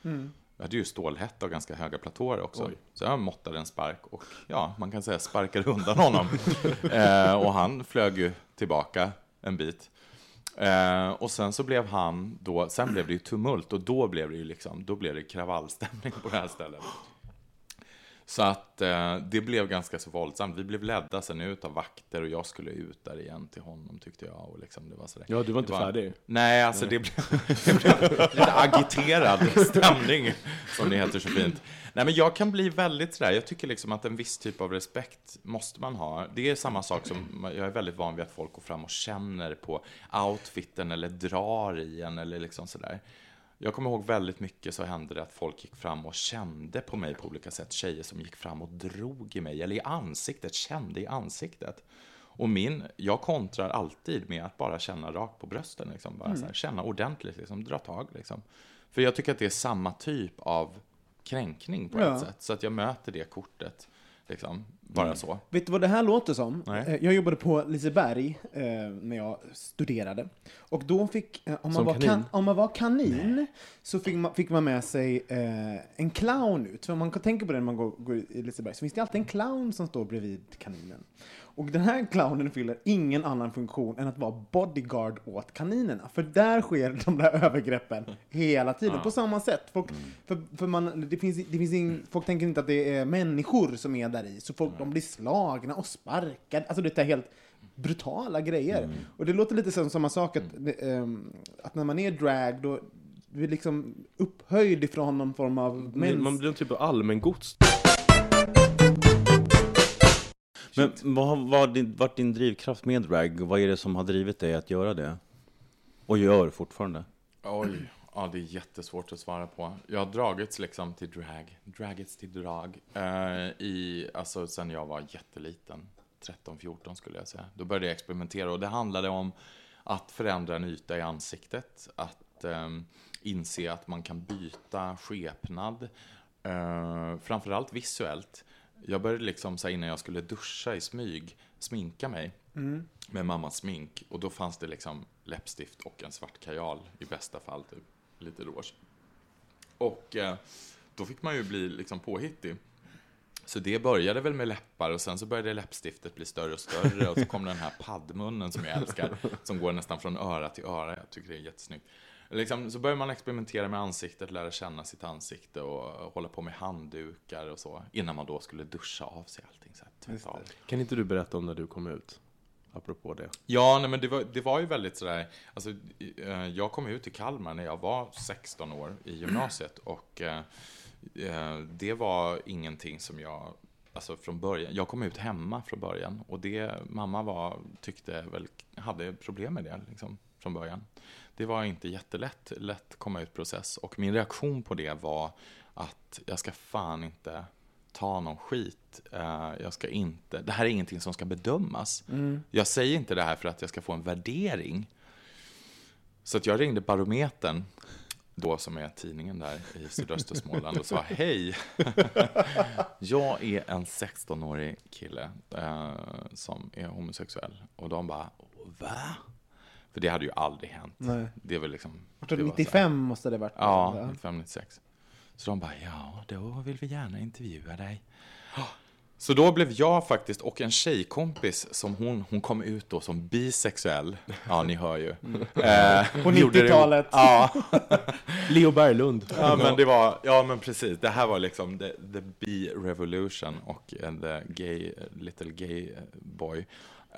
[0.59, 2.65] Jag hade ju stålhätta och ganska höga platåer också.
[2.65, 2.75] Oj.
[2.95, 6.27] Så jag måttade en spark och ja, man kan säga sparkade undan honom.
[6.93, 9.91] eh, och han flög ju tillbaka en bit.
[10.57, 14.31] Eh, och sen så blev han då, sen blev det ju tumult och då blev
[14.31, 16.83] det ju liksom, då blev det kravallstämning på det här stället.
[18.29, 20.57] Så att eh, det blev ganska så våldsamt.
[20.57, 23.99] Vi blev ledda sen ut av vakter och jag skulle ut där igen till honom
[23.99, 24.49] tyckte jag.
[24.49, 25.27] Och liksom, det var sådär.
[25.29, 26.13] Ja, du var inte Det färdig.
[26.27, 27.15] Nej, alltså det blev,
[27.65, 30.33] det blev lite agiterad stämning,
[30.77, 31.63] som det heter så fint.
[31.93, 34.73] Nej, men jag kan bli väldigt sådär, jag tycker liksom att en viss typ av
[34.73, 36.27] respekt måste man ha.
[36.35, 38.91] Det är samma sak som, jag är väldigt van vid att folk går fram och
[38.91, 43.01] känner på outfiten eller drar i en eller liksom sådär.
[43.59, 46.97] Jag kommer ihåg väldigt mycket så hände det att folk gick fram och kände på
[46.97, 47.73] mig på olika sätt.
[47.73, 51.85] Tjejer som gick fram och drog i mig, eller i ansiktet, kände i ansiktet.
[52.11, 56.19] Och min, jag kontrar alltid med att bara känna rakt på brösten, liksom.
[56.19, 58.09] bara så här, känna ordentligt, liksom, dra tag.
[58.15, 58.43] Liksom.
[58.91, 60.79] För jag tycker att det är samma typ av
[61.23, 62.15] kränkning på Ja.
[62.15, 62.37] ett sätt.
[62.43, 63.89] Så att jag möter det kortet,
[64.29, 65.39] liksom, bara så.
[65.51, 66.63] Vet du vad det här låter som?
[66.67, 66.85] Nej.
[66.87, 68.63] Eh, Jag jobbade på Liseberg eh,
[69.03, 70.29] när jag studerade.
[70.59, 72.09] Och då fick, eh, om man, var, kanin?
[72.09, 73.47] kan, om man var kanin,
[73.83, 76.87] så fick man, fick man med sig eh, en clown ut.
[76.87, 78.93] För om man kan tänka på det när man går, går i Liseberg, så finns
[78.93, 81.05] det alltid en clown som står bredvid kaninen.
[81.59, 86.09] Och den här clownen fyller ingen annan funktion än att vara bodyguard åt kaninerna.
[86.15, 89.63] För där sker de där övergreppen hela tiden, på samma sätt.
[89.73, 89.87] Folk,
[90.27, 93.77] för, för man, det finns, det finns ing, folk tänker inte att det är människor
[93.77, 96.67] som är där i, så folk, de blir slagna och sparkade.
[96.69, 97.31] Alltså det är helt
[97.75, 98.89] brutala grejer.
[99.17, 100.45] Och det låter lite som samma sak att,
[100.83, 102.75] ehm, att när man är drag, då
[103.43, 106.23] är liksom upphöjd ifrån någon form av Man, mäns...
[106.23, 107.57] man blir en typ av allmängods.
[110.79, 113.41] Men vad har din, varit din drivkraft med drag?
[113.41, 115.17] Vad är det som har drivit dig att göra det?
[116.07, 117.05] Och gör fortfarande?
[117.43, 119.77] Oj, ja det är jättesvårt att svara på.
[119.87, 123.03] Jag har dragits liksom till drag, dragits till drag, eh,
[123.59, 125.89] i, alltså sen jag var jätteliten,
[126.45, 127.45] 13-14 skulle jag säga.
[127.55, 129.33] Då började jag experimentera och det handlade om
[129.85, 132.87] att förändra en yta i ansiktet, att ehm,
[133.23, 135.89] inse att man kan byta skepnad,
[136.43, 138.45] eh, framförallt visuellt.
[138.87, 142.33] Jag började liksom så här, innan jag skulle duscha i smyg, sminka mig
[143.09, 144.05] med mammas smink.
[144.09, 147.85] Och då fanns det liksom läppstift och en svart kajal i bästa fall, typ
[148.19, 148.75] lite rouge.
[149.79, 150.35] Och eh,
[150.95, 152.57] då fick man ju bli liksom påhittig.
[153.45, 157.09] Så det började väl med läppar och sen så började läppstiftet bli större och större
[157.09, 160.65] och så kom den här paddmunnen som jag älskar, som går nästan från öra till
[160.65, 160.97] öra.
[160.97, 161.85] Jag tycker det är jättesnyggt.
[162.31, 166.55] Liksom, så börjar man experimentera med ansiktet, lära känna sitt ansikte och hålla på med
[166.55, 169.73] handdukar och så, innan man då skulle duscha av sig allting.
[169.75, 169.85] Så
[170.29, 170.41] av.
[170.67, 172.21] Kan inte du berätta om när du kom ut?
[172.73, 173.29] Apropå det.
[173.47, 176.87] Ja, nej, men det var, det var ju väldigt sådär, alltså, i- eh, jag kom
[176.87, 180.39] ut till Kalmar när jag var 16 år i gymnasiet och eh,
[181.15, 183.55] eh, det var ingenting som jag,
[183.93, 188.49] alltså från början, jag kom ut hemma från början och det, mamma var, tyckte väl,
[188.77, 190.85] hade problem med det liksom från början.
[191.37, 195.31] Det var inte jättelätt, lätt komma ut process och min reaktion på det var
[195.75, 197.45] att jag ska fan inte
[197.93, 199.01] ta någon skit.
[199.13, 202.05] Eh, jag ska inte, det här är ingenting som ska bedömas.
[202.51, 204.87] Jag säger inte det här för att jag ska få en värdering.
[206.23, 207.65] Så att jag ringde Barometern,
[208.35, 211.57] då som är tidningen där i sydöstra Småland och sa hej.
[212.99, 215.95] jag är en 16-årig kille eh,
[216.33, 217.63] som är homosexuell.
[217.77, 218.31] Och de bara,
[218.79, 219.17] va?
[219.99, 220.95] För det hade ju aldrig hänt.
[220.99, 221.27] Nej.
[221.35, 221.91] Det väl liksom...
[222.21, 223.53] Det var så här- 95 måste det varit.
[223.59, 224.61] Ja, 95-96.
[225.37, 228.03] Så de bara, ja, då vill vi gärna intervjua dig.
[229.17, 233.29] Så då blev jag faktiskt, och en tjejkompis som hon, hon kom ut då som
[233.29, 234.17] bisexuell.
[234.49, 235.11] Ja, ni hör ju.
[235.55, 237.07] Eh, På gjorde det- 90-talet.
[237.13, 237.51] Ja,
[238.51, 239.25] Leo Berglund.
[239.39, 240.99] ja, men det var, ja men precis.
[240.99, 246.67] Det här var liksom the, the B-revolution och eh, the gay, little gay boy.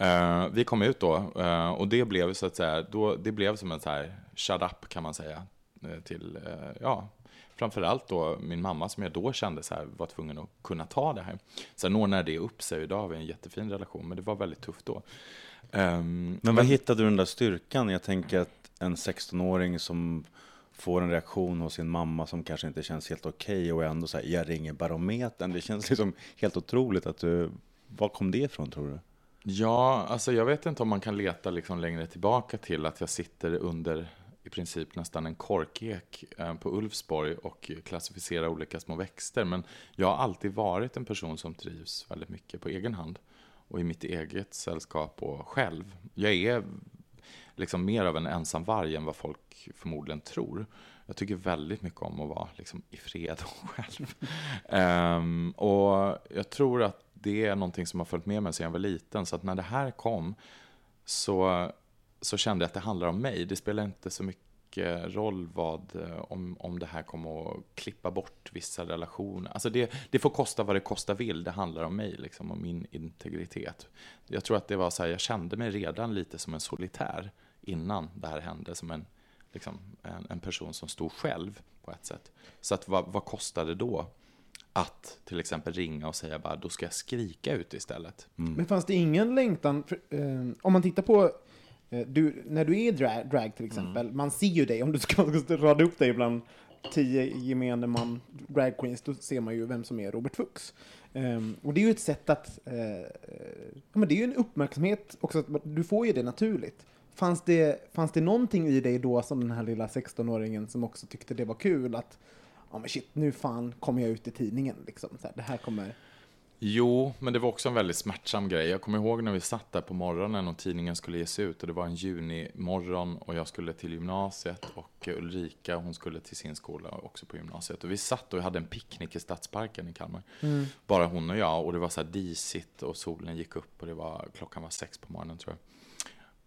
[0.00, 3.56] Eh, vi kom ut då eh, och det blev så att säga, då, det blev
[3.56, 5.42] som en så här shut up kan man säga.
[5.82, 7.08] eh, till, eh, ja,
[7.56, 11.12] framförallt då min mamma som jag då kände så här, var tvungen att kunna ta
[11.12, 11.38] det här.
[11.76, 14.60] Sen ordnade det upp sig idag har vi en jättefin relation, men det var väldigt
[14.60, 15.02] tufft då.
[15.72, 17.88] Ehm, Men var hittade du den där styrkan?
[17.88, 20.24] Jag tänker att en 16-åring som
[20.72, 24.38] får en reaktion hos sin mamma som kanske inte känns helt okej och ändå säger
[24.38, 25.52] jag ringer barometern.
[25.52, 27.50] Det känns liksom helt otroligt att du...
[27.96, 28.98] Var kom det ifrån tror du?
[29.42, 33.08] Ja, alltså jag vet inte om man kan leta liksom längre tillbaka till att jag
[33.08, 34.08] sitter under
[34.42, 39.44] i princip nästan en korkek eh, på Ulfsborg och klassificerar olika små växter.
[39.44, 39.64] Men
[39.96, 43.18] jag har alltid varit en person som trivs väldigt mycket på egen hand
[43.68, 45.96] och i mitt eget sällskap och själv.
[46.14, 46.64] Jag är
[47.54, 50.66] liksom mer av en ensam varg än vad folk förmodligen tror.
[51.06, 54.14] Jag tycker väldigt mycket om att vara liksom, i fred och själv.
[55.18, 58.70] um, och jag tror att det är någonting som har följt med mig sedan jag
[58.70, 59.26] var liten.
[59.26, 60.34] Så att när det här kom
[61.04, 61.70] så,
[62.20, 63.44] så kände jag att det handlar om mig.
[63.44, 68.10] Det spelar inte så mycket roll vad, eh, om, om det här kommer att klippa
[68.10, 69.50] bort vissa relationer.
[69.50, 71.44] Alltså det, det får kosta vad det kosta vill.
[71.44, 73.88] Det handlar om mig, liksom, och min integritet.
[74.26, 77.30] Jag tror att det var så här, jag kände mig redan lite som en solitär
[77.60, 78.74] innan det här hände.
[78.74, 79.06] Som en,
[79.52, 82.32] liksom, en, en person som stod själv på ett sätt.
[82.60, 84.06] Så att vad, vad kostade det då?
[84.72, 88.28] Att till exempel ringa och säga bara, då ska jag skrika ut istället.
[88.56, 91.30] Men fanns det ingen längtan, för, eh, om man tittar på,
[91.90, 94.98] eh, du, när du är drag, drag till exempel, man ser ju dig, om du
[94.98, 96.42] ska, ska rada upp dig bland
[96.92, 100.74] tio gemene man drag queens, då ser man ju vem som är Robert Fuchs.
[101.12, 102.76] Ehm, och det är ju ett sätt att, eh,
[103.92, 106.86] ja men det är ju en uppmärksamhet också, du får ju det naturligt.
[107.14, 111.06] Fanns det, fanns det någonting i dig då som den här lilla 16-åringen som också
[111.06, 112.18] tyckte det var kul att
[112.70, 115.10] ja men shit, nu fan kommer jag ut i tidningen liksom.
[115.20, 115.94] Så här, det här kommer...
[116.62, 118.68] Jo, men det var också en väldigt smärtsam grej.
[118.68, 121.66] Jag kommer ihåg när vi satt där på morgonen och tidningen skulle ges ut och
[121.66, 126.56] det var en junimorgon och jag skulle till gymnasiet och Ulrika hon skulle till sin
[126.56, 127.84] skola också på gymnasiet.
[127.84, 130.22] Och vi satt och hade en picknick i Stadsparken i Kalmar.
[130.86, 133.86] Bara hon och jag och det var så här disigt och solen gick upp och
[133.86, 135.58] det var, klockan var sex på morgonen tror jag.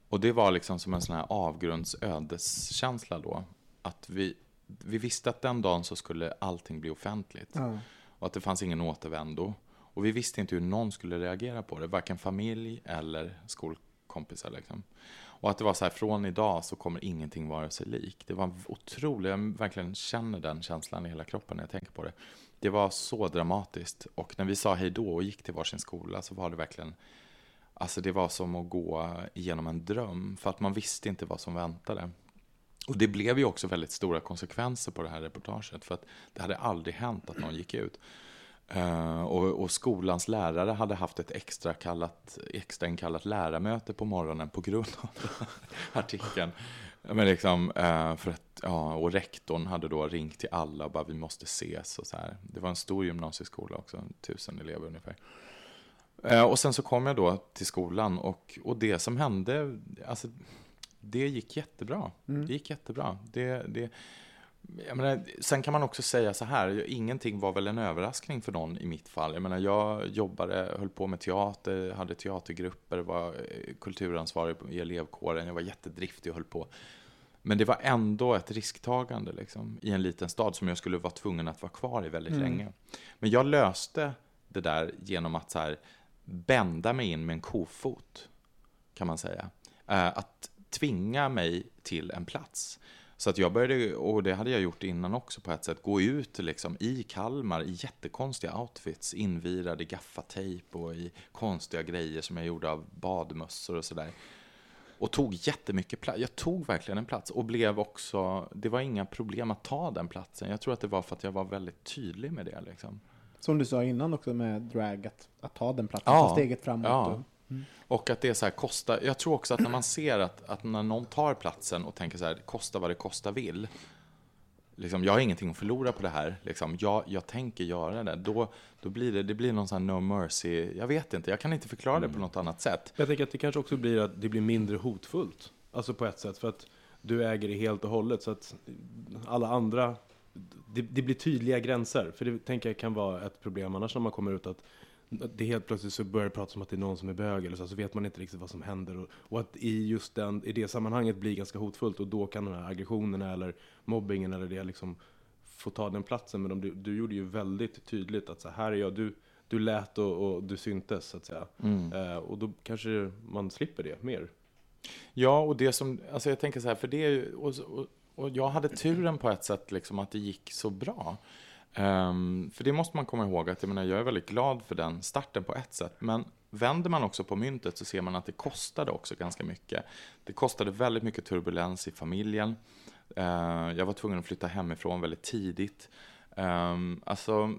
[0.09, 3.43] Och det var liksom som en sån här avgrundsödeskänsla då.
[3.81, 4.35] Att vi,
[4.67, 7.49] vi visste att den dagen så skulle allting bli offentligt.
[7.53, 7.79] Ja.
[8.05, 9.53] Och att det fanns ingen återvändo.
[9.69, 14.49] Och vi visste inte hur någon skulle reagera på det, varken familj eller skolkompisar.
[14.49, 14.83] Liksom.
[15.43, 18.23] Och att det var så här, från idag så kommer ingenting vara sig lik.
[18.27, 22.03] Det var otroligt, jag verkligen känner den känslan i hela kroppen när jag tänker på
[22.03, 22.11] det.
[22.59, 24.07] Det var så dramatiskt.
[24.15, 26.95] Och när vi sa hej då och gick till varsin skola så var det verkligen,
[27.73, 30.37] alltså det var som att gå igenom en dröm.
[30.37, 32.09] För att man visste inte vad som väntade.
[32.87, 35.85] Och det blev ju också väldigt stora konsekvenser på det här reportaget.
[35.85, 37.99] För att det hade aldrig hänt att någon gick ut.
[38.75, 44.49] Uh, och, och skolans lärare hade haft ett extra, kallat, extra inkallat lärarmöte på morgonen
[44.49, 45.09] på grund av
[45.93, 46.51] artikeln.
[47.01, 51.03] Men liksom, uh, för att, ja, och rektorn hade då ringt till alla och bara
[51.03, 52.37] vi måste ses och så här.
[52.41, 55.15] Det var en stor gymnasieskola också, tusen elever ungefär.
[56.31, 60.27] Uh, och sen så kom jag då till skolan och, och det som hände, alltså
[61.03, 62.11] det gick jättebra.
[62.45, 63.17] Det gick jättebra.
[63.31, 63.89] Det, det,
[64.87, 68.51] jag menar, sen kan man också säga så här, ingenting var väl en överraskning för
[68.51, 69.33] någon i mitt fall.
[69.33, 75.47] Jag menar, jag jobbade, höll på med teater, hade teatergrupper, var eh, kulturansvarig i elevkåren,
[75.47, 76.67] jag var jättedriftig och höll på.
[77.41, 81.13] Men det var ändå ett risktagande liksom, i en liten stad som jag skulle vara
[81.13, 82.67] tvungen att vara kvar i väldigt länge.
[83.19, 84.11] Men jag löste
[84.47, 85.79] det där genom att så här,
[86.25, 88.29] bända mig in med en kofot,
[88.93, 89.49] kan man säga.
[89.87, 92.79] Eh, att tvinga mig till en plats.
[93.17, 96.01] Så att jag började, och det hade jag gjort innan också på ett sätt, gå
[96.01, 102.37] ut liksom i Kalmar i jättekonstiga outfits, invirad i gaffatejp och i konstiga grejer som
[102.37, 104.09] jag gjorde av badmössor och sådär.
[104.99, 106.19] Och tog jättemycket plats.
[106.19, 110.07] Jag tog verkligen en plats och blev också, det var inga problem att ta den
[110.07, 110.49] platsen.
[110.49, 112.99] Jag tror att det var för att jag var väldigt tydlig med det liksom.
[113.39, 116.27] Som du sa innan också med drag, att, att ta den platsen, Ja.
[116.27, 116.87] ta steget framåt.
[116.89, 117.05] Ja.
[117.05, 117.21] Och,
[117.87, 120.63] Och att det så här kostar, jag tror också att när man ser att, att
[120.63, 123.67] när någon tar platsen och tänker så här, kosta vad det kosta vill.
[124.75, 128.15] Liksom, jag har ingenting att förlora på det här, liksom, jag, jag tänker göra det.
[128.15, 131.39] Då, då blir det, det blir någon sån här no mercy, jag vet inte, jag
[131.39, 132.93] kan inte förklara det på något annat sätt.
[132.95, 135.51] Jag tänker att det kanske också blir att det blir mindre hotfullt.
[135.71, 136.65] Alltså på ett sätt, för att
[137.01, 138.23] du äger det helt och hållet.
[138.23, 138.55] Så att
[139.27, 139.95] alla andra,
[140.73, 142.11] det, det blir tydliga gränser.
[142.15, 144.57] För det tänker jag kan vara ett problem annars när man kommer ut att
[145.35, 147.45] det helt plötsligt så börjar det pratas om att det är någon som är bög
[147.45, 148.97] eller så, så vet man inte riktigt vad som händer.
[148.97, 152.45] Och, och att i just den, i det sammanhanget blir ganska hotfullt och då kan
[152.45, 154.95] de här aggressionerna eller mobbingen eller det liksom
[155.57, 156.41] få ta den platsen.
[156.41, 159.15] Men de, du, du gjorde ju väldigt tydligt att så här är jag, du,
[159.47, 161.47] du lät och, och du syntes så att säga.
[161.93, 164.29] Eh, och då kanske man slipper det mer.
[165.13, 167.87] Ja, och det som, alltså jag tänker så här, för det är ju, och, och,
[168.15, 171.17] och jag hade turen på ett sätt liksom att det gick så bra.
[171.77, 174.75] Um, för det måste man komma ihåg att jag, menar, jag är väldigt glad för
[174.75, 175.95] den starten på ett sätt.
[175.99, 179.85] Men vänder man också på myntet så ser man att det kostade också ganska mycket.
[180.23, 182.55] Det kostade väldigt mycket turbulens i familjen.
[183.17, 185.89] Uh, jag var tvungen att flytta hemifrån väldigt tidigt.
[186.35, 187.53] Um, alltså,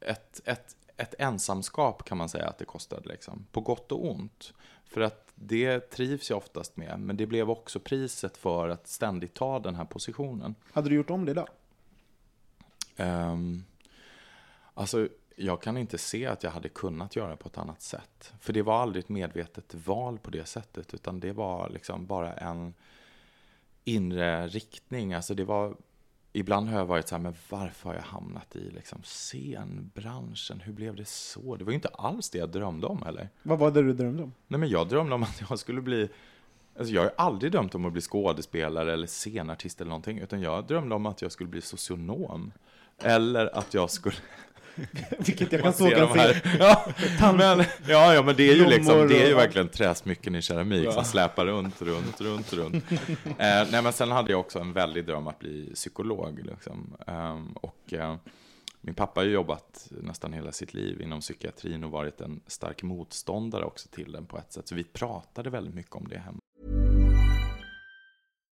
[0.00, 3.46] ett, ett, ett ensamskap kan man säga att det kostade, liksom.
[3.52, 4.52] på gott och ont.
[4.84, 9.34] För att det trivs jag oftast med, men det blev också priset för att ständigt
[9.34, 10.54] ta den här positionen.
[10.72, 11.48] Hade du gjort om det idag?
[13.00, 13.64] Um,
[14.74, 18.32] alltså, jag kan inte se att jag hade kunnat göra på ett annat sätt.
[18.40, 22.32] För det var aldrig ett medvetet val på det sättet, utan det var liksom bara
[22.32, 22.74] en
[23.84, 25.14] inre riktning.
[25.14, 25.76] Alltså det var,
[26.32, 30.60] ibland har jag varit så här, men varför har jag hamnat i liksom scenbranschen?
[30.60, 31.56] Hur blev det så?
[31.56, 33.28] Det var ju inte alls det jag drömde om heller.
[33.42, 34.32] Vad var det du drömde om?
[34.46, 36.08] Nej, men jag drömde om att jag skulle bli...
[36.78, 40.66] Alltså jag har aldrig drömt om att bli skådespelare eller scenartist eller någonting, utan jag
[40.66, 42.52] drömde om att jag skulle bli socionom.
[43.02, 44.16] Eller att jag skulle...
[45.18, 46.18] Vilket jag kan så kan se.
[46.18, 46.56] här-
[47.20, 50.42] Ja, men, ja, ja, men det är ju liksom, det är ju verkligen träsmycken i
[50.42, 52.84] keramik som släpar runt, runt, runt, runt.
[53.24, 56.40] eh, nej, men sen hade jag också en väldig dröm att bli psykolog.
[56.44, 56.96] Liksom.
[57.06, 58.16] Ehm, och eh,
[58.80, 62.82] min pappa har ju jobbat nästan hela sitt liv inom psykiatrin och varit en stark
[62.82, 64.68] motståndare också till den på ett sätt.
[64.68, 66.38] Så vi pratade väldigt mycket om det hemma.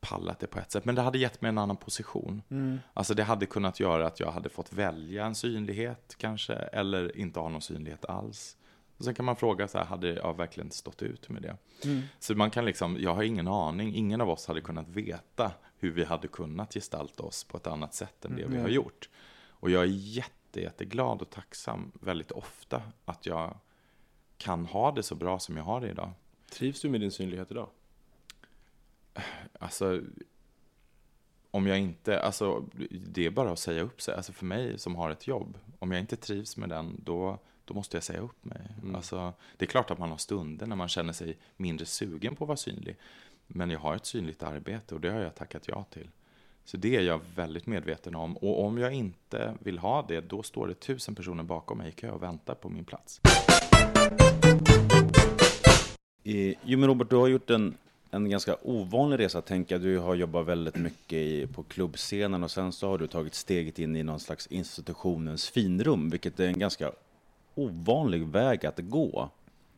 [0.00, 2.42] pallat det på ett sätt, men det hade gett mig en annan position.
[2.94, 7.40] Alltså det hade kunnat göra att jag hade fått välja en synlighet kanske, eller inte
[7.40, 8.56] ha någon synlighet alls.
[8.96, 11.56] Och sen kan man fråga så här, hade jag verkligen stått ut med det?
[12.18, 15.90] Så man kan liksom, jag har ingen aning, ingen av oss hade kunnat veta hur
[15.90, 19.08] vi hade kunnat gestalta oss på ett annat sätt än det vi har gjort.
[19.48, 23.56] Och jag är jätte, jätteglad och tacksam väldigt ofta att jag
[24.38, 26.10] kan ha det så bra som jag har det idag.
[26.52, 27.68] Trivs du med din synlighet idag?
[29.58, 30.00] Alltså,
[31.50, 34.14] om jag inte, alltså det är bara att säga upp sig.
[34.14, 37.74] Alltså för mig som har ett jobb, om jag inte trivs med den, då, då
[37.74, 38.60] måste jag säga upp mig.
[38.94, 42.44] Alltså, det är klart att man har stunder när man känner sig mindre sugen på
[42.44, 42.96] att vara synlig.
[43.46, 46.08] Men jag har ett synligt arbete och det har jag tackat ja till.
[46.64, 48.36] Så det är jag väldigt medveten om.
[48.36, 51.92] Och om jag inte vill ha det, då står det tusen personer bakom mig i
[51.92, 53.20] kö och väntar på min plats.
[56.24, 57.76] Eh, Jo men Robert, du har gjort en,
[58.10, 59.82] en ganska ovanlig resa, tänker jag.
[59.82, 63.78] Du har jobbat väldigt mycket i, på klubbscenen och sen så har du tagit steget
[63.78, 66.92] in i någon slags institutionens finrum, vilket är en ganska
[67.54, 69.30] ovanlig väg att gå.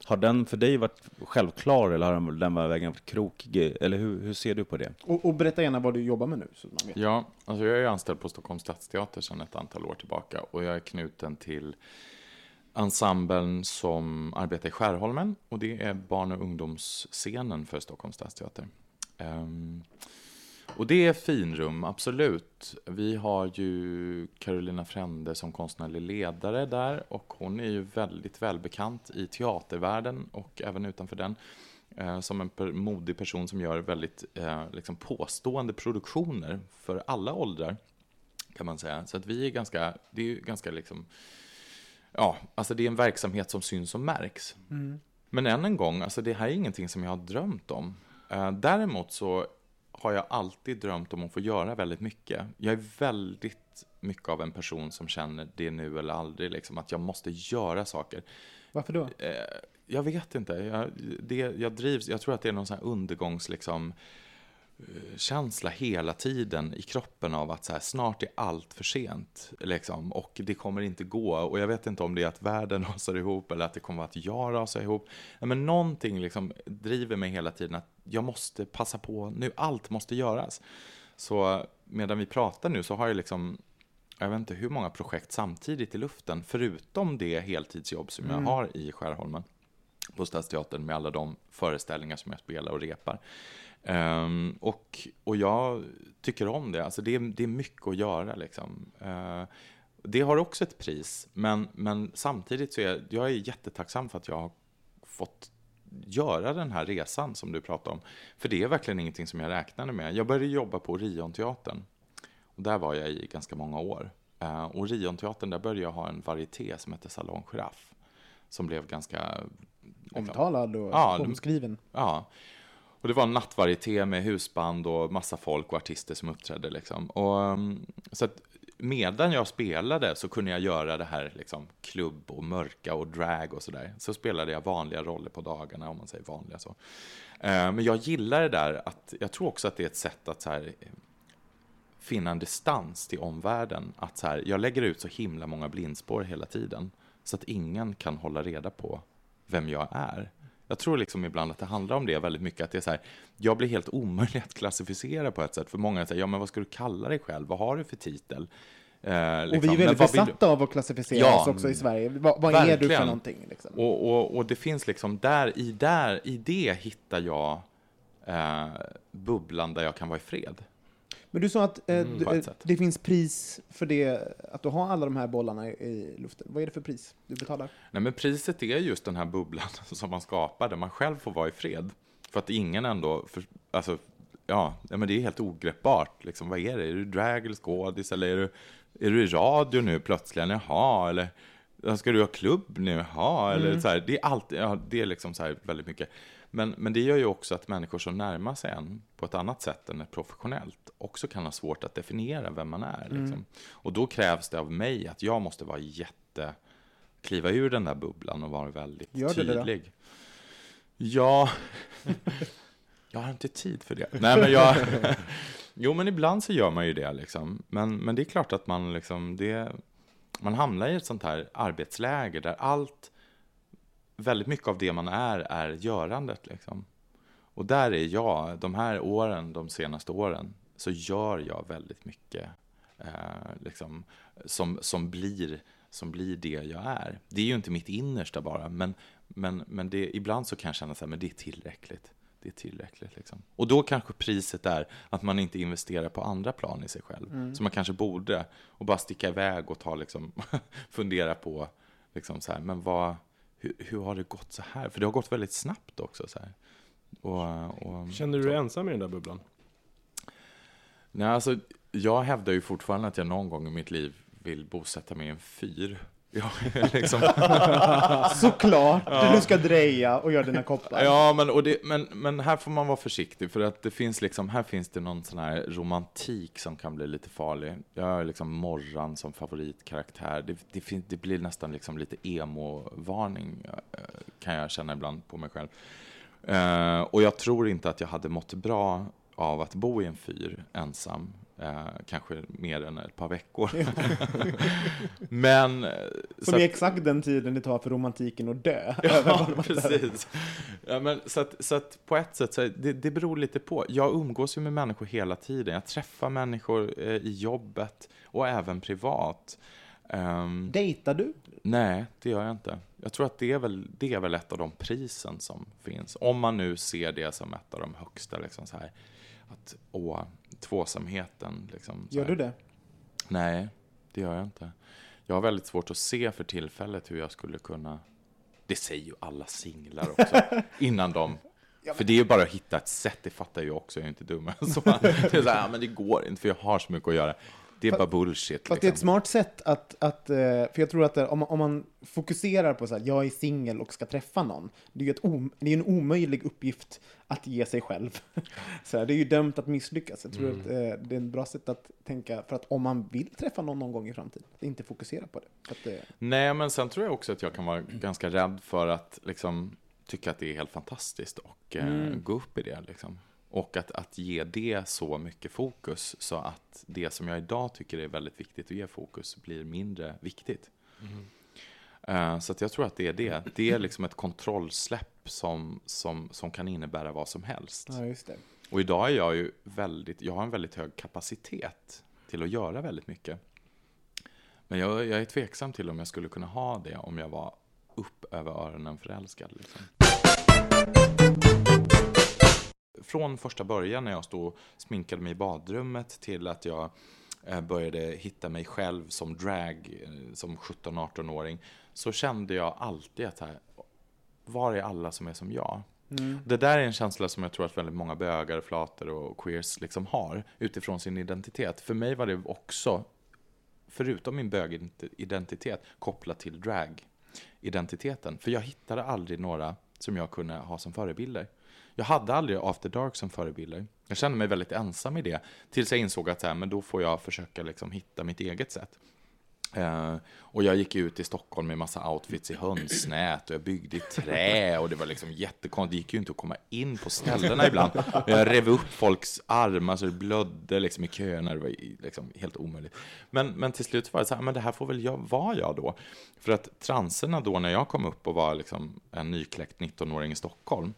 [0.04, 3.76] Har den för dig varit självklar eller har den vägen varit krokig?
[3.80, 4.92] Eller hur, hur ser du på det?
[5.02, 6.96] Och, och berätta gärna vad du jobbar med nu, så man vet.
[6.96, 10.74] Ja, alltså jag är anställd på Stockholms stadsteater sedan ett antal år tillbaka och jag
[10.74, 11.74] är knuten till
[12.74, 18.68] ensemblen som arbetar i Skärholmen och det är barn och ungdomsscenen för Stockholms stadsteater.
[19.18, 19.84] Um,
[20.76, 22.74] och det är finrum, absolut.
[22.86, 29.10] Vi har ju Carolina Frände som konstnärlig ledare där och hon är ju väldigt välbekant
[29.14, 31.34] i teatervärlden och även utanför den.
[31.96, 37.34] Eh, som en per, modig person som gör väldigt eh, liksom påstående produktioner för alla
[37.34, 37.76] åldrar.
[38.54, 39.06] Kan man säga.
[39.06, 41.06] Så att vi är ganska, det är ju ganska liksom,
[42.12, 44.56] ja, alltså det är en verksamhet som syns och märks.
[45.30, 47.96] Men än en gång, alltså det här är ingenting som jag har drömt om.
[48.30, 49.46] Eh, däremot så
[49.92, 52.46] har jag alltid drömt om att få göra väldigt mycket.
[52.56, 56.92] Jag är väldigt mycket av en person som känner det nu eller aldrig, liksom, att
[56.92, 58.22] jag måste göra saker.
[58.72, 59.08] Varför då?
[59.18, 59.32] Eh,
[59.86, 60.52] jag vet inte.
[60.52, 60.90] Jag,
[61.22, 63.94] det, jag drivs, jag tror att det är någon sån här undergångs, liksom,
[65.16, 69.52] känsla hela tiden i kroppen av att så här, snart är allt för sent.
[69.60, 71.36] Liksom, och det kommer inte gå.
[71.36, 74.02] Och jag vet inte om det är att världen rasar ihop eller att det kommer
[74.04, 75.08] att jag rasar ihop.
[75.40, 79.52] Men någonting liksom driver mig hela tiden att jag måste passa på nu.
[79.56, 80.60] Allt måste göras.
[81.16, 83.58] Så medan vi pratar nu så har jag liksom
[84.18, 88.46] jag vet inte hur många projekt samtidigt i luften, förutom det heltidsjobb som jag Mm.
[88.46, 89.44] har i Skärholmen
[90.16, 93.20] på Stadsteatern med alla de föreställningar som jag spelar och repar.
[93.84, 95.84] Ehm, och, och jag
[96.20, 98.92] tycker om det, alltså det, är, det är mycket att göra liksom.
[99.00, 99.42] Eh,
[100.02, 104.28] det har också ett pris, men, men samtidigt så är jag, är jättetacksam för att
[104.28, 104.50] jag har
[105.02, 105.50] fått
[106.06, 108.00] göra den här resan som du pratar om.
[108.38, 110.14] För det är verkligen ingenting som jag räknade med.
[110.14, 111.84] Jag började jobba på Orionteatern.
[112.46, 114.10] Och där var jag i ganska många år.
[114.42, 117.92] Uh, och Orionteatern, där började jag ha en varieté som hette Salon Giraff.
[118.48, 119.40] Som blev ganska...
[120.12, 121.78] Omtalad och Ja, de- omskriven.
[121.92, 122.26] Ja.
[123.02, 126.70] Och det var en nattvarieté med husband och massa folk och artister som uppträdde.
[126.70, 127.06] Liksom.
[127.06, 128.42] Och, um, så att
[128.78, 133.54] medan jag spelade så kunde jag göra det här liksom, klubb och mörka och drag
[133.54, 133.94] och sådär.
[133.98, 136.74] Så spelade jag vanliga roller på dagarna, om man säger vanliga så.
[137.40, 140.28] Eh, men jag gillar det där att, jag tror också att det är ett sätt
[140.28, 140.72] att så här,
[141.98, 143.92] finna en distans till omvärlden.
[143.96, 146.90] Att så här, jag lägger ut så himla många blindspår hela tiden.
[147.24, 149.00] Så att ingen kan hålla reda på
[149.46, 150.30] vem jag är.
[150.72, 152.60] Jag tror liksom ibland att det handlar om det väldigt mycket.
[152.64, 153.00] Att det är så här,
[153.36, 155.70] jag blir helt omöjlig att klassificera på ett sätt.
[155.70, 157.46] För många säger, ja men vad ska du kalla dig själv?
[157.46, 158.48] Vad har du för titel?
[159.02, 161.40] Eh, Och liksom, vi är men väldigt besatta av att klassificera Ja.
[161.40, 162.08] oss också i Sverige.
[162.08, 163.46] Vad, vad är du för någonting?
[163.50, 163.70] Liksom?
[163.76, 167.60] Och, och, och det finns liksom där i, där, i det hittar jag
[168.26, 168.66] eh,
[169.10, 170.64] bubblan där jag kan vara i fred.
[171.34, 174.68] Men du sa att eh, Mm, du, eh, det finns pris för det, att du
[174.68, 176.46] har alla de här bollarna i, i luften.
[176.50, 177.68] Vad är det för pris du betalar?
[177.90, 181.32] Nej, men priset är just den här bubblan som man skapar, där man själv får
[181.32, 181.90] vara i fred.
[182.30, 183.98] För att ingen ändå, för, alltså,
[184.46, 186.24] ja, nej, men det är helt ogreppbart.
[186.24, 186.84] Liksom, vad är det?
[186.84, 188.12] Är du drag eller skådis?
[188.12, 188.52] Eller är du,
[189.06, 190.50] är du i radio nu plötsligen?
[190.50, 191.28] Jaha, eller
[191.96, 193.04] ska du ha klubb nu?
[193.14, 193.80] Jaha, eller Mm.
[193.80, 196.08] så här, det är alltid, ja, det är liksom så här väldigt mycket.
[196.54, 199.62] Men, men det gör ju också att människor som närmar sig en på ett annat
[199.62, 203.02] sätt än ett professionellt också kan ha svårt att definiera vem man är.
[203.02, 203.24] Liksom.
[203.24, 203.44] Mm.
[203.70, 206.54] Och då krävs det av mig att jag måste vara jätte
[207.20, 209.92] kliva ur den där bubblan och vara väldigt Gör du det tydlig.
[210.96, 211.50] Ja,
[213.10, 214.06] jag har inte tid för det.
[214.20, 214.76] Nej, men jag...
[215.74, 217.62] Jo, men ibland så gör man ju det liksom.
[217.68, 219.72] Men, men det är klart att man liksom, det...
[220.40, 223.12] Man hamnar i ett sånt här arbetsläge där allt,
[224.22, 226.84] väldigt mycket av det man är, är görandet liksom.
[227.54, 232.48] Och där är jag, de här åren, de senaste åren, så gör jag väldigt mycket
[232.98, 233.06] eh,
[233.60, 234.04] liksom,
[234.44, 237.18] som, som, blir, som blir det jag är.
[237.28, 238.94] Det är ju inte mitt innersta bara, men,
[239.28, 242.12] men, men det, ibland så kan jag känna så här, men det är tillräckligt.
[242.42, 243.16] Det är tillräckligt.
[243.16, 243.42] Liksom.
[243.56, 247.32] Och då kanske priset är att man inte investerar på andra plan i sig själv.
[247.32, 247.54] Mm.
[247.54, 248.46] Som man kanske borde.
[248.54, 250.32] Och bara sticka iväg och ta, liksom,
[250.90, 251.68] fundera på,
[252.14, 253.16] liksom så här, men vad,
[253.62, 254.88] hur, hur har det gått så här?
[254.88, 256.28] För det har gått väldigt snabbt också.
[256.28, 256.52] Så här.
[257.20, 259.40] Och, och, Känner du dig ensam i den där bubblan?
[261.12, 261.58] Nej, alltså,
[261.90, 265.30] jag hävdar ju fortfarande att jag någon gång i mitt liv vill bosätta mig i
[265.30, 266.04] en fyr.
[266.32, 267.20] Är liksom...
[268.40, 269.02] Såklart!
[269.06, 269.32] Ja.
[269.34, 271.04] Du ska dreja och göra dina koppar.
[271.04, 274.22] Ja, men, och det, men, men här får man vara försiktig för att det finns
[274.22, 277.74] liksom, här finns det någon sån här romantik som kan bli lite farlig.
[277.94, 280.42] Jag har liksom Morran som favoritkaraktär.
[280.46, 283.98] Det, det, fin, det blir nästan liksom lite emo-varning eh,
[284.40, 285.68] kan jag känna ibland på mig själv.
[286.42, 290.16] Eh, och jag tror inte att jag hade mått bra av att bo i en
[290.16, 291.32] fyr ensam.
[291.62, 293.70] Eh, kanske mer än ett par veckor.
[295.28, 295.84] men...
[295.84, 295.90] eh,
[296.38, 298.94] så Som är exakt den tiden det tar för romantiken att dö.
[299.02, 300.28] Ja, precis.
[300.86, 303.84] Ja, men, så, att, så att på ett sätt, så det, det beror lite på.
[303.88, 305.74] Jag umgås ju med människor hela tiden.
[305.74, 309.58] Jag träffar människor eh, i jobbet och även privat.
[310.08, 311.32] Um, Dejtar du?
[311.62, 312.78] nej, det gör jag inte.
[312.96, 316.16] Jag tror att det är, väl, det är väl ett av de prisen som finns.
[316.20, 318.38] Om man nu ser det som ett av de högsta.
[318.38, 318.90] Liksom, så här,
[319.48, 320.22] att, åh,
[320.62, 321.70] tvåsamheten.
[321.72, 322.52] Liksom, Gör du det?
[323.28, 323.68] Nej,
[324.12, 324.72] det gör jag inte.
[325.26, 328.00] Jag har väldigt svårt att se för tillfället hur jag skulle kunna...
[328.66, 330.42] Det säger ju alla singlar också,
[330.78, 331.38] innan de...
[331.94, 334.08] För det är ju bara att hitta ett sätt, det fattar jag också, jag är
[334.08, 334.50] inte dum.
[334.60, 337.14] Så det är så här, men det går inte för jag har så mycket att
[337.14, 337.34] göra.
[337.82, 338.68] Det är bara bullshit.
[338.68, 339.06] Fast det är ett Liksom.
[339.06, 342.74] smart sätt att, att eh, för jag tror att det, om, man- om man fokuserar
[342.74, 345.50] på så här, jag är singel och ska träffa någon, det är ju ett om,
[345.58, 348.18] det är en omöjlig uppgift att ge sig själv.
[348.84, 350.24] Så här, det är ju dömt att misslyckas.
[350.24, 350.60] Jag tror Mm.
[350.60, 353.62] att eh, det är ett bra sätt att tänka, för att om man vill träffa
[353.62, 355.40] någon någon gång i framtiden, att inte fokusera på
[355.84, 355.90] det.
[355.92, 359.18] Eh, Nej, men sen tror jag också att jag kan vara ganska rädd för att
[359.22, 359.76] liksom,
[360.06, 362.22] tycka att det är helt fantastiskt och eh, Mm.
[362.22, 362.78] gå upp i det.
[362.88, 363.18] Liksom.
[363.52, 367.98] Och att, att ge det så mycket fokus så att det som jag idag tycker
[367.98, 370.70] är väldigt viktigt att ge fokus blir mindre viktigt.
[372.02, 373.42] Eh, Så att jag tror att det är det.
[373.54, 377.88] Det är liksom ett kontrollsläpp som, som, som kan innebära vad som helst.
[377.90, 378.34] Ja.
[378.70, 382.80] Och idag är jag ju väldigt, jag har en väldigt hög kapacitet till att göra
[382.80, 383.38] väldigt mycket.
[384.68, 387.54] Men jag, jag är tveksam till om jag skulle kunna ha det om jag var
[387.94, 389.50] upp över öronen förälskad.
[389.52, 389.80] Liksom.
[393.02, 396.90] Från första början när jag stod och sminkade mig i badrummet till att jag
[397.46, 401.58] eh, började hitta mig själv som drag eh, som 17-18-åring
[401.94, 403.60] så kände jag alltid att här,
[404.44, 405.82] var är alla som är som jag?
[406.44, 409.80] Det där är en känsla som jag tror att väldigt många bögar, flator och queers
[409.80, 411.80] liksom har utifrån sin identitet.
[411.80, 413.04] För mig var det också,
[413.88, 418.38] förutom min bögidentitet, kopplat till drag-identiteten.
[418.38, 421.46] För jag hittade aldrig några som jag kunde ha som förebilder.
[421.94, 423.86] Jag hade aldrig After Dark som förebilder.
[424.06, 425.40] Jag kände mig väldigt ensam i det.
[425.70, 428.72] Tills jag insåg att så här, men då får jag försöka liksom hitta mitt eget
[428.72, 428.98] sätt.
[429.74, 433.96] Eh, och jag gick ut i Stockholm med massa outfits i hönsnät och jag byggde
[433.96, 435.90] i trä och det var liksom jättekonstigt.
[435.90, 437.90] Det gick ju inte att komma in på ställena ibland.
[437.96, 441.54] Och jag rev upp folks armar så det blödde liksom i köerna.
[441.54, 442.94] Det var liksom helt omöjligt.
[443.30, 445.56] Men, men till slut var det så här, men det här får väl jag vara
[445.56, 445.94] jag då.
[446.40, 450.36] För att transerna då när jag kom upp och var liksom en nykläckt 19-åring i
[450.36, 450.94] Stockholm,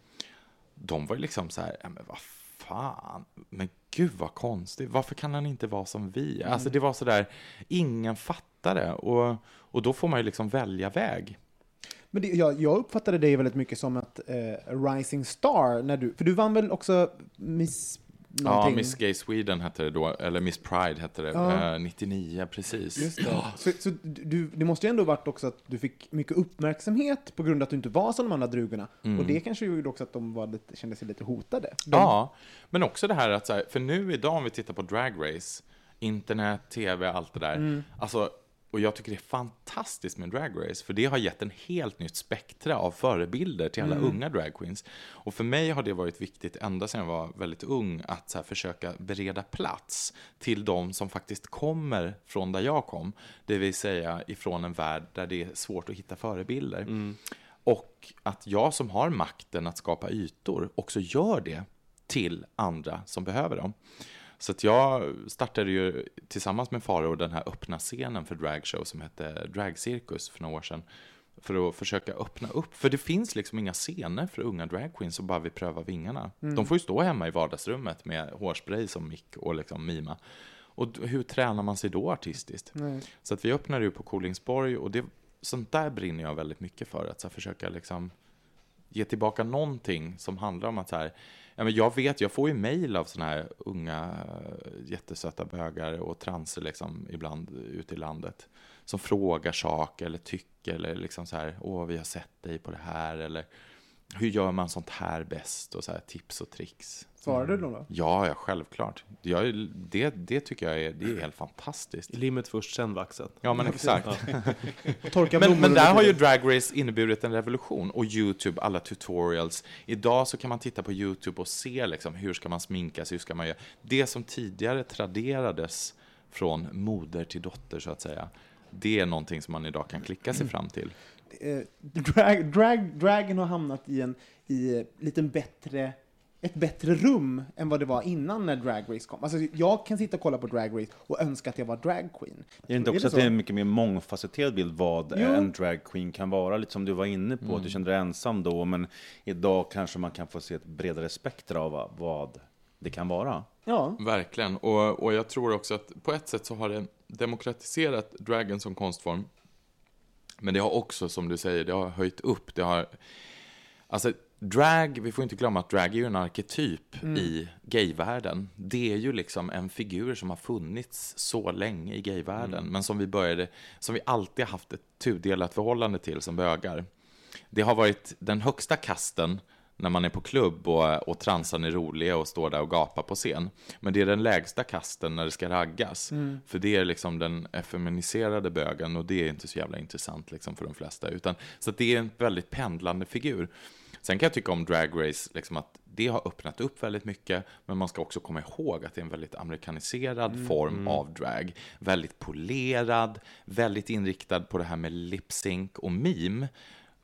[0.74, 2.18] de var ju liksom så här, ja, men vad
[2.58, 6.44] fan, men gud vad konstigt, varför kan han inte vara som vi?
[6.44, 7.28] Alltså det var så där,
[7.68, 11.38] ingen fattade och, och då får man ju liksom välja väg.
[12.10, 16.14] Men det, jag, jag uppfattade dig väldigt mycket som att eh, Rising Star, när du,
[16.14, 18.00] för du vann väl också Miss...
[18.42, 18.76] Ja, någonting?
[18.76, 21.74] Miss Gay Sweden hette det då, eller Miss Pride hette det, Ja.
[21.74, 22.98] eh, 99 precis.
[22.98, 23.24] Just det.
[23.56, 27.42] Så, så du, det måste ju ändå varit också att du fick mycket uppmärksamhet på
[27.42, 28.88] grund av att du inte var som de andra drugorna.
[29.18, 31.68] Och det kanske gjorde också att de var lite, kände sig lite hotade.
[31.86, 32.34] De, Ja,
[32.70, 35.12] men också det här att, så här, för nu idag om vi tittar på Drag
[35.18, 35.62] Race,
[35.98, 37.82] internet, tv, allt det där.
[37.98, 38.30] Alltså,
[38.74, 41.98] och jag tycker det är fantastiskt med Drag Race, för det har gett en helt
[41.98, 44.84] nytt spektra av förebilder till alla unga drag queens.
[45.10, 48.38] Och för mig har det varit viktigt ända sedan jag var väldigt ung att så
[48.38, 53.12] här, försöka bereda plats till de som faktiskt kommer från där jag kom,
[53.46, 57.14] det vill säga ifrån en värld där det är svårt att hitta förebilder.
[57.64, 61.62] Och att jag som har makten att skapa ytor också gör det
[62.06, 63.72] till andra som behöver dem.
[64.44, 69.46] Så jag startade ju tillsammans med Faro den här öppna scenen för dragshow som hette
[69.46, 70.82] Dragcirkus för några år sedan.
[71.36, 72.74] För att försöka öppna upp.
[72.74, 76.30] För det finns liksom inga scener för unga dragqueens som bara vill pröva vingarna.
[76.40, 80.16] De får ju stå hemma i vardagsrummet med hårspray som mick och liksom mima.
[80.56, 82.72] Och hur tränar man sig då artistiskt?
[83.22, 85.04] Så att vi öppnade ju på Kolingsborg och det,
[85.40, 87.08] sånt där brinner jag väldigt mycket för.
[87.10, 88.10] Att så försöka liksom
[88.88, 91.12] ge tillbaka någonting som handlar om att så här,
[91.54, 94.16] ja, men jag vet, jag får ju mejl av såna här unga
[94.86, 98.48] jättesöta bögar och transer liksom ibland ute i landet
[98.84, 102.70] som frågar saker eller tycker eller liksom så här, åh vi har sett dig på
[102.70, 103.46] det här eller
[104.14, 107.06] hur gör man sånt här bäst och så här tips och tricks.
[107.14, 107.86] Svarade du dem då?
[107.88, 109.04] Ja, ja, självklart.
[109.22, 112.14] Jag, det, det tycker jag är, det är helt fantastiskt.
[112.14, 113.30] Limmet först, sen vaxet.
[113.40, 114.08] Ja, men exakt.
[115.12, 116.12] Torka Men, men där har ju.
[116.12, 117.90] Drag Race inneburit en revolution.
[117.90, 119.64] Och YouTube, alla tutorials.
[119.86, 123.16] Idag så kan man titta på YouTube och se liksom, hur ska man sminka sig,
[123.16, 123.58] hur ska man göra.
[123.82, 125.94] Det som tidigare traderades
[126.30, 128.28] från moder till dotter, så att säga.
[128.70, 130.90] Det är någonting som man idag kan klicka sig fram till.
[131.40, 134.14] Eh, drag, drag, dragen har hamnat i en
[134.46, 135.92] i, eh, liten bättre,
[136.40, 139.22] ett bättre rum än vad det var innan när Drag Race kom.
[139.24, 142.08] Alltså, jag kan sitta och kolla på Drag Race och önska att jag var drag
[142.20, 142.44] queen.
[142.62, 143.16] Är det inte också att så?
[143.16, 145.26] det är en mycket mer mångfacetterad bild vad Jo.
[145.26, 146.56] en drag queen kan vara?
[146.56, 147.56] Lite som du var inne på, Mm.
[147.56, 148.86] att du kände dig ensam då, men
[149.24, 152.40] idag kanske man kan få se ett bredare spektra av vad
[152.78, 153.44] det kan vara.
[153.64, 154.56] Ja, Verkligen.
[154.56, 158.74] Och, och jag tror också att på ett sätt så har det demokratiserat dragen som
[158.74, 159.24] konstform.
[160.44, 162.54] Men det har också, som du säger, det har höjt upp.
[162.54, 162.86] Det har...
[163.86, 168.48] Alltså, drag, vi får inte glömma att drag är ju en arketyp i gayvärlden.
[168.56, 172.98] Det är ju liksom en figur som har funnits så länge i gayvärlden, men som
[172.98, 176.84] vi började, som vi alltid haft ett tudelat förhållande till som bögar.
[177.50, 179.40] Det har varit den högsta kasten
[179.76, 183.02] när man är på klubb och, och transan är roliga och står där och gapar
[183.02, 183.50] på scen.
[183.80, 186.12] Men det är den lägsta kasten när det ska raggas.
[186.46, 190.56] För det är liksom den effeminiserade bögen och det är inte så jävla intressant liksom
[190.56, 191.08] för de flesta.
[191.08, 193.48] Utan, så att det är en väldigt pendlande figur.
[194.00, 197.44] Sen kan jag tycka om Drag Race, liksom att det har öppnat upp väldigt mycket,
[197.66, 201.52] men man ska också komma ihåg att det är en väldigt amerikaniserad form av drag.
[201.78, 206.48] Väldigt polerad, väldigt inriktad på det här med lip sync och meme.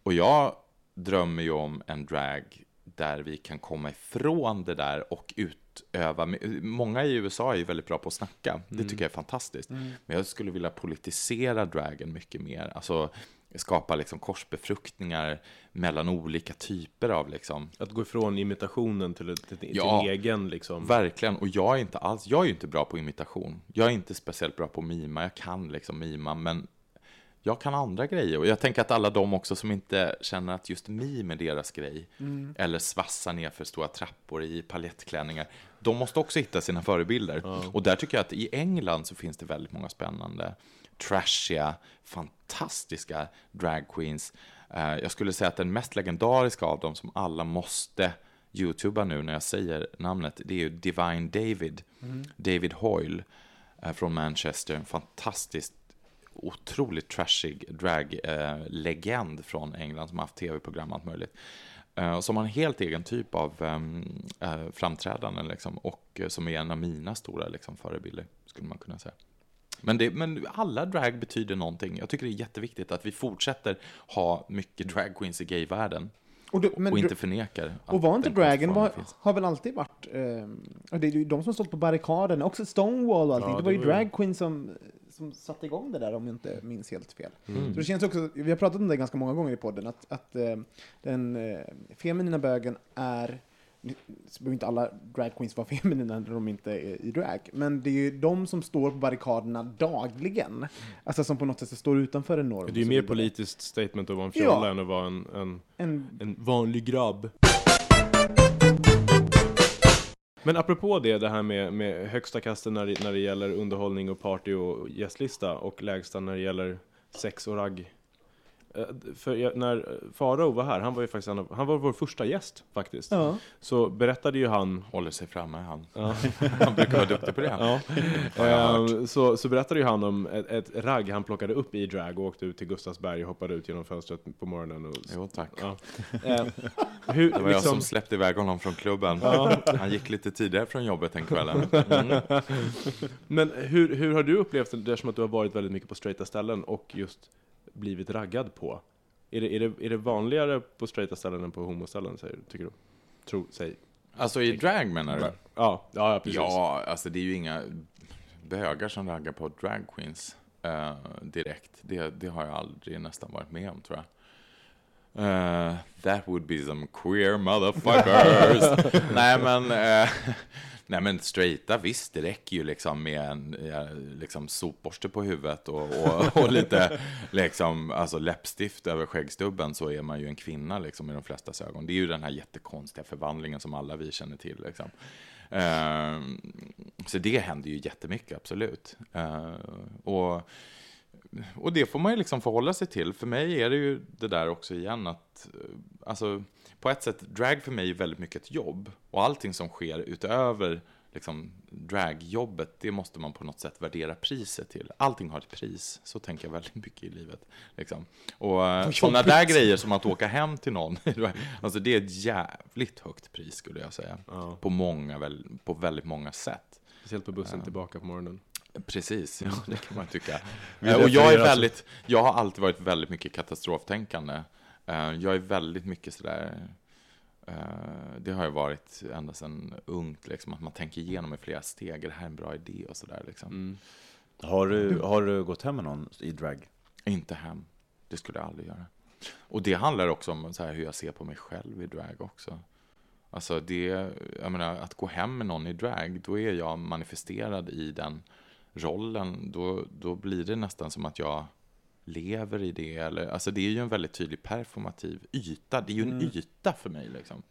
[0.03, 0.57] Och jag
[0.95, 6.29] drömmer ju om en drag där vi kan komma ifrån det där och utöva.
[6.63, 8.61] Många i USA är ju väldigt bra på att snacka.
[8.69, 9.71] Det tycker jag är fantastiskt.
[9.71, 12.73] Men jag skulle vilja politisera dragen mycket mer.
[12.75, 13.11] Alltså
[13.55, 17.71] skapa liksom korsbefruktningar mellan olika typer av liksom.
[17.79, 20.87] Att gå ifrån imitationen till, till, till Ja, egen liksom.
[20.87, 23.61] Verkligen, och jag är inte alls, jag är ju inte bra på imitation.
[23.67, 26.67] Jag är inte speciellt bra på mima, jag kan liksom mima, men
[27.43, 28.39] jag kan andra grejer.
[28.39, 31.71] Och jag tänker att alla de också som inte känner att just mim är deras
[31.71, 32.09] grej,
[32.57, 35.49] eller svassa ner för stora trappor i paljettklänningar,
[35.81, 37.43] de måste också hitta sina förebilder.
[37.77, 40.55] Och där tycker jag att i England så finns det väldigt många spännande,
[40.99, 41.75] trashiga,
[42.05, 44.33] fantastiska drag queens.
[44.71, 48.13] Eh, Jag skulle säga att den mest legendariska av dem som alla måste
[48.53, 51.83] youtuba nu när jag säger namnet, det är ju Divine David.
[52.37, 53.25] David Hoyle
[53.83, 55.75] eh, från Manchester, en fantastiskt
[56.47, 61.37] otroligt trashig drag-legend från England som har haft tv-program och allt möjligt.
[61.95, 66.29] Eh, och som har en helt egen typ av ehm, eh, framträdanden liksom, och eh,
[66.29, 69.15] som är en av mina stora liksom, förebilder, skulle man kunna säga.
[69.81, 71.97] Men, det, men alla drag betyder någonting.
[71.99, 76.11] Jag tycker det är jätteviktigt att vi fortsätter ha mycket drag queens i gayvärlden.
[76.53, 80.07] Och, då, men, och inte förnekar och var inte konstformen var, har väl alltid varit,
[80.13, 83.51] eh, det är ju de som stått på barrikaden, också Stonewall och allting.
[83.51, 84.71] Ja, det var ju det var ju- drag queen som,
[85.21, 87.31] som satte igång det där om jag inte minns helt fel.
[87.47, 87.75] Mm.
[87.75, 90.07] Så det känns också, vi har pratat om det ganska många gånger i podden, att,
[90.13, 90.57] att eh,
[91.03, 91.61] den eh,
[91.97, 93.41] feminina bögen är
[94.29, 97.83] så behöver inte alla drag queens vara feminina när de inte är i drag, men
[97.83, 100.67] det är ju de som står på barrikaderna dagligen,
[101.05, 102.71] alltså som på något sätt står utanför en norm.
[102.73, 104.71] Det är ju mer politiskt statement att vara en fjolla Ja.
[104.71, 107.31] än att vara en, en, En, en vanlig grabb.
[110.43, 114.21] Men apropå det, det här med, med högsta kasten när när det gäller underhållning och
[114.21, 116.79] party och gästlista och lägsta när det gäller
[117.11, 117.93] sex och ragg.
[118.75, 118.85] Eh,
[119.17, 122.25] För jag, när Farao var här, han var ju faktiskt av, han var vår första
[122.25, 123.11] gäst faktiskt.
[123.13, 123.37] ja.
[123.61, 125.87] Så berättade ju han Håller sig framme han.
[125.95, 126.15] Ja.
[126.61, 127.57] Han brukar vara duktig på det.
[127.59, 127.81] Ja.
[128.37, 128.91] Jag.
[128.91, 132.19] Ehm, så, så berättade ju han om ett, ett ragg han plockade upp i drag
[132.19, 134.85] och åkte ut till Gustavsberg och hoppade ut genom fönstret på morgonen.
[134.87, 135.51] Och, Jo, tack.
[135.61, 135.77] ja.
[136.25, 136.47] Ehm,
[137.07, 139.19] hur, Det var jag liksom, som släppte iväg honom från klubben.
[139.23, 139.57] Ja.
[139.79, 141.67] Han gick lite tidigare från jobbet den kvällen.
[141.91, 142.21] Mm.
[143.27, 145.73] Men hur, hur har du upplevt det, det är som att du har varit väldigt
[145.73, 147.19] mycket på straighta ställen och just
[147.73, 148.81] blivit raggad på?
[149.31, 152.65] Är det, är det, är det vanligare på straighta ställen än på homoställen, säger, tycker
[152.65, 152.71] du?
[153.25, 153.77] Tro, säg.
[154.17, 155.23] Alltså i drag menar du?
[155.23, 156.37] Ja, ja, ja precis.
[156.37, 157.63] Ja, alltså det är ju inga
[158.49, 161.71] bögar som raggar på drag queens eh, direkt.
[161.83, 164.05] Det, det har jag aldrig nästan varit med om tror jag.
[165.15, 169.03] Eh, that would be some queer motherfuckers.
[169.15, 170.09] nej men, eh,
[170.87, 173.57] nej men straighta visst, det räcker ju liksom med en
[174.21, 177.01] liksom sopborste på huvudet och, och, och lite
[177.31, 181.61] liksom, alltså läppstift över skäggstubben så är man ju en kvinna liksom i de flestas
[181.61, 181.87] ögon.
[181.87, 184.91] Det är ju den här jättekonstiga förvandlingen som alla vi känner till liksom.
[185.51, 186.21] Eh,
[187.07, 188.97] så det händer ju jättemycket, absolut.
[190.05, 190.43] Och,
[191.55, 193.13] och det får man ju liksom förhålla sig till.
[193.13, 195.77] För mig är det ju det där också igen att, eh,
[196.07, 196.43] alltså,
[196.81, 198.91] på ett sätt, drag för mig är väldigt mycket ett jobb.
[199.11, 200.81] Och allting som sker utöver
[201.13, 204.91] liksom, dragjobbet, det måste man på något sätt värdera priset till.
[204.97, 207.45] Allting har ett pris, så tänker jag väldigt mycket i livet.
[207.77, 208.07] Liksom.
[208.39, 210.99] Och eh, sådana där grejer som att åka hem till någon,
[211.63, 214.19] alltså det är ett jävligt högt pris skulle jag säga.
[214.27, 214.57] Ja.
[214.61, 215.31] På, många,
[215.65, 216.81] på väldigt många sätt.
[217.01, 218.41] Speciellt på bussen tillbaka på morgonen.
[218.87, 220.41] Precis, ja, det kan man tycka.
[220.81, 224.43] Och jag är väldigt, jag har alltid varit väldigt mycket katastroftänkande.
[224.87, 226.69] Eh, Jag är väldigt mycket sådär,
[227.47, 227.55] eh,
[228.19, 232.05] det har jag varit ända sedan ungt, liksom, att man tänker igenom i flera steg,
[232.05, 233.49] är det här en bra idé och sådär liksom.
[233.49, 233.79] Mm.
[234.43, 236.69] Har du, har du gått hem med någon i drag?
[237.05, 237.65] Inte hem,
[238.09, 238.87] det skulle jag aldrig göra.
[239.39, 242.15] Och det handlar också om så här, hur jag ser på mig själv i drag
[242.21, 242.59] också.
[243.31, 244.11] Alltså det,
[244.43, 248.23] jag menar, att gå hem med någon i drag, då är jag manifesterad i den
[248.75, 249.53] rollen.
[249.53, 251.47] Då, då blir det nästan som att jag
[252.05, 252.97] lever i det.
[252.97, 255.81] Eller, alltså det är ju en väldigt tydlig performativ yta.
[255.81, 257.43] Det är ju en yta för mig liksom.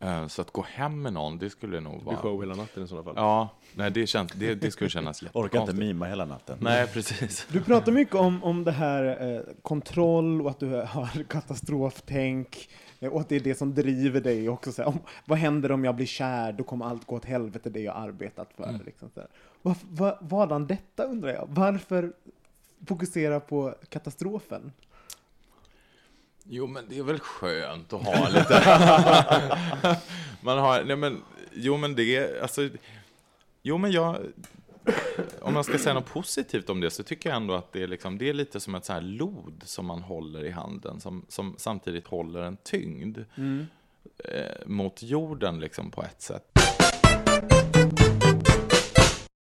[0.00, 2.16] Eh, Så att gå hem med någon, det skulle nog Det blir vara...
[2.16, 3.14] show hela natten i sådana fall.
[3.16, 5.78] Ja, nej, det, känns, det, det skulle kännas Orkar inte jättekonstigt.
[5.78, 6.58] mima hela natten.
[6.60, 7.46] Nej, precis.
[7.52, 12.68] Du pratar mycket om, om det här eh, kontroll och att du har katastroftänk
[13.00, 14.72] eh, och att det är det som driver dig också.
[14.72, 16.52] Så här, om, vad händer om jag blir kär?
[16.52, 18.68] Då kommer allt gå åt helvete, det jag arbetat för.
[18.68, 18.80] Mm.
[18.86, 19.20] Liksom, så.
[19.62, 21.46] Vad, vad, vadan detta undrar jag?
[21.50, 22.12] Varför
[22.86, 24.72] fokusera på katastrofen?
[26.52, 28.54] Jo, men det är väl skönt att ha lite...
[30.40, 31.22] Man har, nej men,
[31.52, 32.68] jo men det, alltså,
[33.62, 34.16] jo men jag,
[35.40, 37.86] om man ska säga något positivt om det så tycker jag ändå att det är,
[37.86, 41.24] liksom, det är lite som ett så här lod som man håller i handen, som,
[41.28, 43.18] som samtidigt håller en tyngd.
[44.24, 46.44] eh, mot jorden liksom på ett sätt.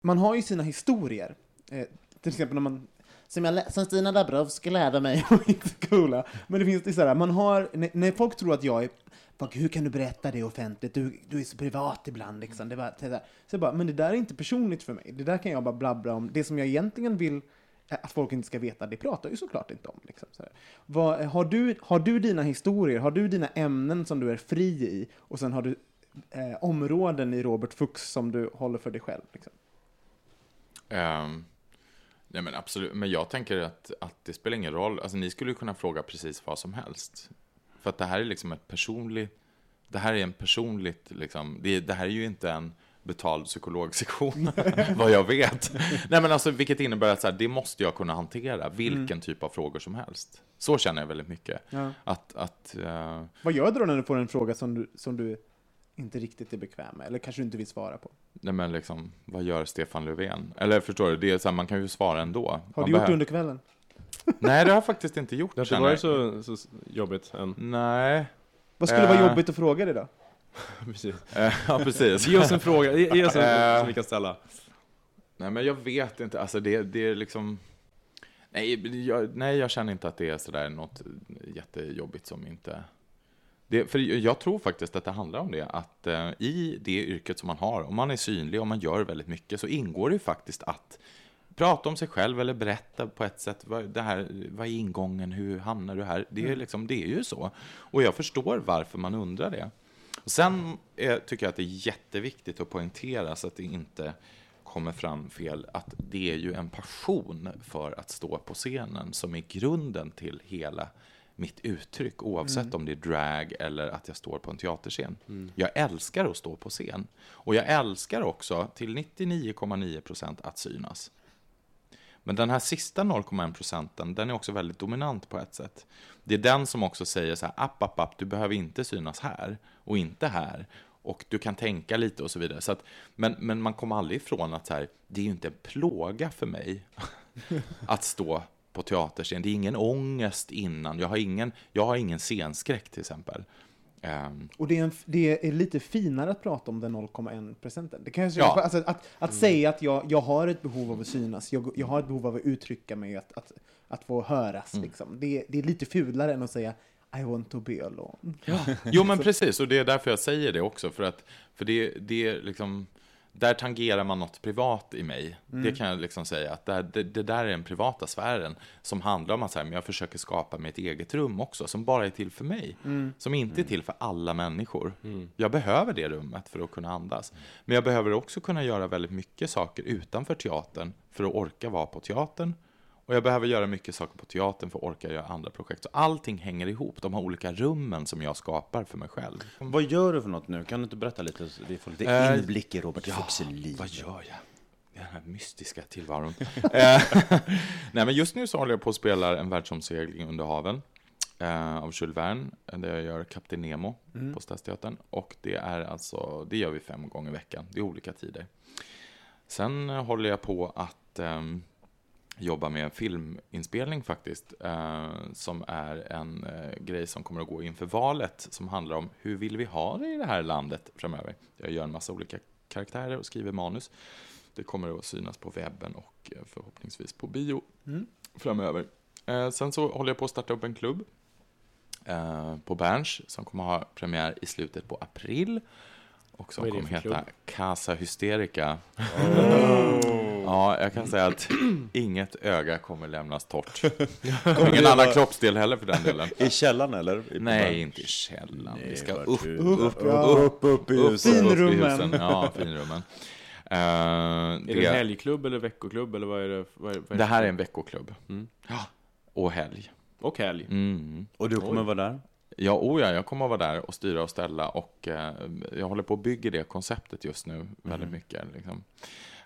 [0.02, 1.34] Man har ju sina historier.
[1.70, 1.84] Eh,
[2.20, 2.86] till exempel när man
[3.32, 6.26] som, jag, som Stina Dabrowski lärde mig i skola.
[6.46, 8.90] Men det finns det sådär, man har, när, när folk tror att jag är
[9.52, 10.94] hur kan du berätta det offentligt?
[10.94, 12.40] Du, du är så privat ibland.
[12.40, 12.68] Liksom.
[12.68, 12.94] Det var.
[12.98, 13.20] Så
[13.50, 15.12] jag bara, men det där är inte personligt för mig.
[15.12, 16.30] Det där kan jag bara blabbra om.
[16.32, 17.40] Det som jag egentligen vill
[17.88, 20.00] att folk inte ska veta, det pratar jag ju såklart inte om.
[20.02, 20.52] Liksom, så här.
[20.86, 24.68] Vad, har, du, har du dina historier, har du dina ämnen som du är fri
[24.68, 25.76] i och sen har du
[26.30, 29.22] eh, områden i Robert Fuchs som du håller för dig själv?
[29.32, 29.52] Liksom?
[30.90, 31.44] Um,
[32.32, 35.00] nej men absolut, men jag tänker att, att det spelar ingen roll.
[35.00, 37.30] Alltså ni skulle ju kunna fråga precis vad som helst.
[37.80, 39.38] För att det här är liksom ett personligt,
[39.88, 42.72] det här är en personligt, liksom, det, det här är ju inte en
[43.02, 44.50] betald psykologsektion,
[44.96, 45.72] vad jag vet.
[46.10, 49.42] Nej men alltså, vilket innebär att så här, det måste jag kunna hantera, vilken typ
[49.42, 50.42] av frågor som helst.
[50.58, 51.62] Så känner jag väldigt mycket.
[51.70, 51.90] Ja.
[52.04, 55.16] Att, att eh, Vad gör du då när du får en fråga som du, som
[55.16, 55.36] du
[55.96, 58.10] inte riktigt är bekväm med, eller kanske du inte vill svara på?
[58.32, 60.54] nej men liksom, vad gör Stefan Löfven?
[60.56, 62.50] Eller förstår du, det är så här, man kan ju svara ändå.
[62.50, 63.60] Har Man du gjort det under kvällen?
[64.38, 65.54] Nej, det har jag faktiskt inte gjort.
[65.54, 67.54] Det har inte varit så, så jobbigt än.
[67.58, 68.24] Nej.
[68.78, 69.26] Vad skulle vara Eh.
[69.28, 70.08] jobbigt att fråga dig då?
[70.84, 71.14] Precis.
[71.36, 72.28] Eh, ja, precis.
[72.28, 73.78] Ge oss en fråga, ge ge oss en Eh.
[73.78, 74.36] som vi kan ställa.
[75.36, 76.40] Nej, men jag vet inte.
[76.40, 77.58] Alltså, det, det är liksom...
[78.50, 81.02] Nej jag, nej, jag känner inte att det är sådär något
[81.54, 82.84] jättejobbigt som inte...
[83.72, 87.38] Det, för jag tror faktiskt att det handlar om det, att eh, i det yrket
[87.38, 90.14] som man har, om man är synlig och man gör väldigt mycket, så ingår det
[90.14, 90.98] ju faktiskt att
[91.54, 95.32] prata om sig själv eller berätta på ett sätt, vad, det här, vad är ingången,
[95.32, 96.26] hur hamnar du här?
[96.28, 97.50] Det är, liksom, det är ju så.
[97.64, 99.70] Och jag förstår varför man undrar det.
[100.24, 104.12] Och sen eh, tycker jag att det är jätteviktigt att poängtera så att det inte
[104.64, 109.34] kommer fram fel, att det är ju en passion för att stå på scenen som
[109.34, 110.88] är grunden till hela
[111.42, 115.16] mitt uttryck, oavsett om det är drag eller att jag står på en teaterscen.
[115.54, 117.06] Jag älskar att stå på scen.
[117.22, 121.10] Och jag älskar också till 99,9 procent att synas.
[122.24, 125.86] Men den här sista 0,1 procenten, den är också väldigt dominant på ett sätt.
[126.24, 129.20] Det är den som också säger så här, app, app, app, du behöver inte synas
[129.20, 130.66] här och inte här.
[131.02, 132.60] Och du kan tänka lite och så vidare.
[132.60, 132.84] Så att,
[133.14, 136.30] men, men man kommer aldrig ifrån att så här, det är ju inte en plåga
[136.30, 136.86] för mig
[137.86, 139.42] att stå på teaterscen.
[139.42, 140.98] Det är ingen ångest innan.
[140.98, 143.44] Jag har ingen, jag har ingen scenskräck till exempel.
[144.02, 148.00] Ehm, Och det är, en, det är lite finare att prata om den 0,1 procenten.
[148.04, 148.34] Det kan jag Ja.
[148.34, 151.72] säga, alltså, att, att säga att jag, jag har ett behov av att synas, jag,
[151.76, 153.52] jag har ett behov av att uttrycka mig, att, att,
[153.88, 154.74] att få höras.
[154.74, 155.16] Liksom.
[155.20, 156.74] Det, det är lite fulare än att säga
[157.16, 158.34] I want to be alone.
[158.84, 161.90] Jo, men precis, och det är därför jag säger det också, för att för det,
[162.00, 162.86] det är liksom,
[163.32, 165.36] där tangerar man något privat i mig.
[165.46, 169.00] Det kan jag liksom säga, att där, det, det där är den privata sfären som
[169.00, 171.84] handlar om att så här, men jag försöker skapa mig ett eget rum också, som
[171.84, 172.76] bara är till för mig,
[173.18, 174.92] som inte är till för alla människor.
[175.36, 177.32] Jag behöver det rummet för att kunna andas,
[177.64, 181.86] men jag behöver också kunna göra väldigt mycket saker utanför teatern för att orka vara
[181.86, 182.54] på teatern.
[183.06, 185.82] Och jag behöver göra mycket saker på teatern för att orka göra andra projekt.
[185.82, 189.38] Så allting hänger ihop, de här olika rummen som jag skapar för mig själv.
[189.58, 190.64] Vad gör du för något nu?
[190.64, 191.48] Kan du inte berätta lite?
[191.48, 193.76] Så vi får lite Eh, inblick i Robert Fuchs liv.
[193.78, 194.36] Vad gör jag?
[194.94, 196.34] Den här mystiska tillvaron.
[196.72, 197.02] Eh,
[197.92, 200.82] Nej, men just nu så håller jag på att spela en världsomsegling under haven
[201.38, 203.94] eh, av Jules Verne, där jag gör Kapten Nemo
[204.34, 204.96] på Stadsteatern.
[205.10, 208.46] Och det är alltså, det gör vi fem gånger i veckan, det är olika tider.
[209.46, 211.62] Sen håller jag på att ehm,
[212.38, 217.62] jobba med en filminspelning faktiskt, eh, som är en eh, grej som kommer att gå
[217.62, 221.36] inför valet, som handlar om hur vill vi ha det i det här landet framöver.
[221.56, 223.90] Jag gör en massa olika karaktärer och skriver manus.
[224.54, 227.62] Det kommer att synas på webben och eh, förhoppningsvis på bio
[228.34, 228.86] framöver.
[229.26, 231.04] Eh, sen så håller jag på att starta upp en klubb
[232.04, 235.60] eh, på Berns som kommer ha premiär i slutet på april.
[236.32, 237.16] Och som kommer heta klubb?
[237.44, 238.78] Casa Hysterica.
[240.44, 241.48] Ja, jag kan säga att
[241.92, 243.82] inget öga kommer lämnas torrt.
[244.68, 246.28] Ingen annan kroppsdel heller för den delen.
[246.36, 247.18] I källaren eller?
[247.36, 248.78] I- Nej, inte i källaren.
[248.88, 250.22] Vi ska upp, upp, ja.
[250.22, 251.90] Upp, upp i i Finrummen.
[251.90, 252.12] husen.
[252.12, 253.02] Ja, finrummen.
[253.70, 256.64] Eh, Är det det, en helgklubb eller veckoklubb eller vad är det?
[256.74, 258.14] Vad är, vad är det här är en veckoklubb.
[258.28, 258.48] Mm.
[258.68, 258.78] Ja,
[259.32, 259.92] och helg.
[260.20, 260.66] Och helg.
[260.70, 261.26] Mm.
[261.36, 262.20] Och du kommer vara där?
[262.56, 265.32] Ja, oh ja, jag kommer att vara där och styra och ställa och eh,
[265.76, 268.44] jag håller på att bygga det konceptet just nu väldigt mycket.
[268.54, 268.84] Liksom.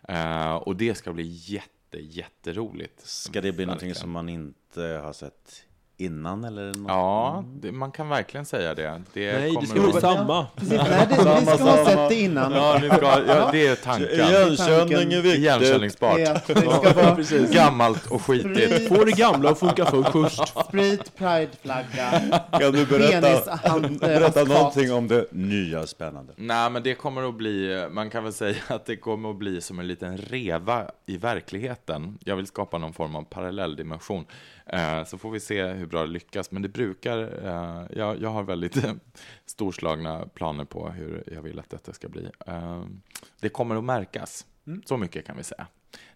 [0.09, 3.07] Eh, och det ska bli jätte, jätteroligt.
[3.07, 5.66] Ska det bli någonting som man inte har sett
[5.99, 6.67] innan eller?
[6.67, 6.89] Något?
[6.89, 9.03] Ja, det, man kan verkligen säga det.
[9.13, 10.47] det Nej, kommer det ska vara att- samma.
[10.57, 12.53] Precis, nej, det, vi ska ha sett det innan.
[12.53, 14.09] Ja, ska, ja, det är tanken.
[14.11, 15.39] Igenkänning är viktigt.
[15.43, 16.17] Igenkänningsbart.
[16.17, 18.89] det ska vara Gammalt och skitigt.
[18.89, 20.49] Få det gamla att funka för först.
[20.69, 23.21] sprit, prideflagga, Kan du berätta,
[23.99, 26.33] berätta någonting om det nya spännande?
[26.37, 29.61] Nej, men det kommer att bli, man kan väl säga att det kommer att bli
[29.61, 32.19] som en liten reva i verkligheten.
[32.25, 34.25] Jag vill skapa någon form av parallelldimension.
[34.67, 36.51] Eh, så får vi se hur bra det lyckas.
[36.51, 38.85] Men det brukar, eh, jag, jag har väldigt
[39.47, 42.31] storslagna planer på hur jag vill att detta ska bli.
[42.47, 42.85] Eh,
[43.41, 44.47] det kommer att märkas.
[44.85, 45.67] Så mycket kan vi säga.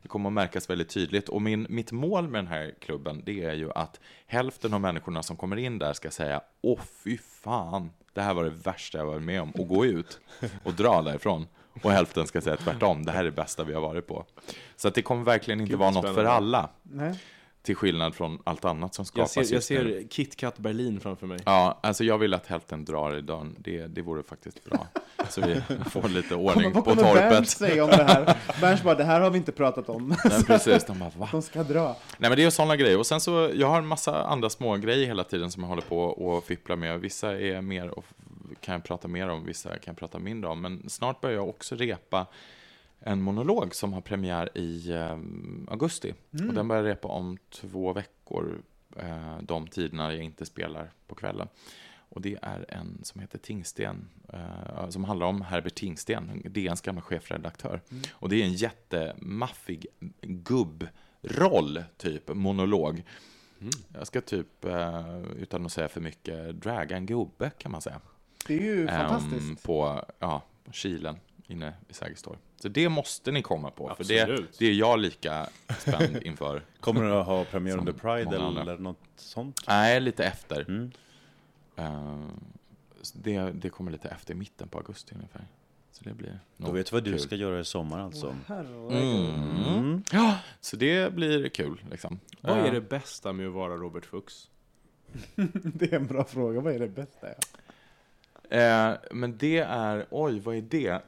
[0.03, 1.29] Det kommer att märkas väldigt tydligt.
[1.29, 5.23] Och min, mitt mål med den här klubben, det är ju att hälften av människorna
[5.23, 9.07] som kommer in där ska säga Åh, fy fan, det här var det värsta jag
[9.07, 9.51] varit med om.
[9.51, 10.21] Och gå ut
[10.65, 11.47] och dra därifrån.
[11.83, 14.25] Och hälften ska säga tvärtom, det här är det bästa vi har varit på.
[14.77, 16.71] Så att det kommer verkligen inte Gud, vara något för alla.
[16.83, 17.19] Nej.
[17.63, 19.77] Till skillnad från allt annat som Jag skapas ser, jag just nu.
[20.01, 21.39] ser KitKat Berlin framför mig.
[21.45, 23.57] Ja, alltså jag vill att hälften drar i dörren.
[23.59, 24.87] Det, det vore faktiskt bra.
[25.29, 27.49] Så vi får lite Vad ordning på kommer Bernt torpet.
[27.49, 28.37] säga om det här?
[28.61, 30.17] Bernt bara, det här har vi inte pratat om.
[30.25, 30.85] Nej, precis.
[30.85, 31.29] De bara, va?
[31.33, 31.97] De ska dra.
[32.19, 32.99] Nej men det är sådana grejer.
[32.99, 35.83] Och sen så, jag har en massa andra små grejer hela tiden som jag håller
[35.83, 37.01] på och fipplar med.
[37.01, 38.05] Vissa är mer, och
[38.61, 40.61] kan jag prata mer om, vissa kan jag prata mindre om.
[40.63, 42.27] Men snart börjar jag också repa
[43.01, 45.19] en monolog som har premiär i eh,
[45.69, 46.15] augusti.
[46.49, 48.63] Och den börjar repa om två veckor,
[48.97, 51.49] eh, de tiderna jag inte spelar på kvällen.
[52.13, 57.03] Och det är en som heter Tingsten, eh, som handlar om Herbert Tingsten, DNs gamla
[57.03, 57.81] chefredaktör.
[58.13, 59.87] Och det är en jättemaffig
[60.23, 63.03] gubbroll, typ, monolog.
[63.95, 64.65] Jag ska typ,
[65.37, 68.01] utan att säga för mycket, draga en gubbe kan man säga.
[68.47, 69.63] Det är ju Ehm, fantastiskt.
[69.63, 70.43] på, ja,
[70.73, 71.17] Kilen
[71.51, 72.39] inne i Sergels torg.
[72.57, 74.59] Så det måste ni komma på, för det, Absolut.
[74.59, 75.49] det är jag lika
[75.79, 76.63] spänd inför.
[76.81, 78.63] Kommer du att ha premiär under Pride andra.
[78.63, 79.61] eller något sånt?
[79.69, 80.61] Nej, lite efter.
[80.69, 80.91] Mm.
[83.03, 85.45] Så det, det kommer lite efter mitten på augusti ungefär.
[85.93, 87.21] Så det blir Då vet du vad du kul.
[87.21, 88.37] ska göra i sommar alltså.
[88.47, 89.35] Herregud.
[89.69, 90.03] Mm.
[90.13, 92.21] Ja, så det blir kul liksom.
[92.41, 94.51] Vad är Eh, det bästa med att vara Robert Fuchs?
[95.65, 96.61] Det är en bra fråga.
[96.61, 97.27] Vad är det bästa?
[97.29, 98.57] Ja?
[98.57, 101.03] Eh, men det är, oj, vad är det?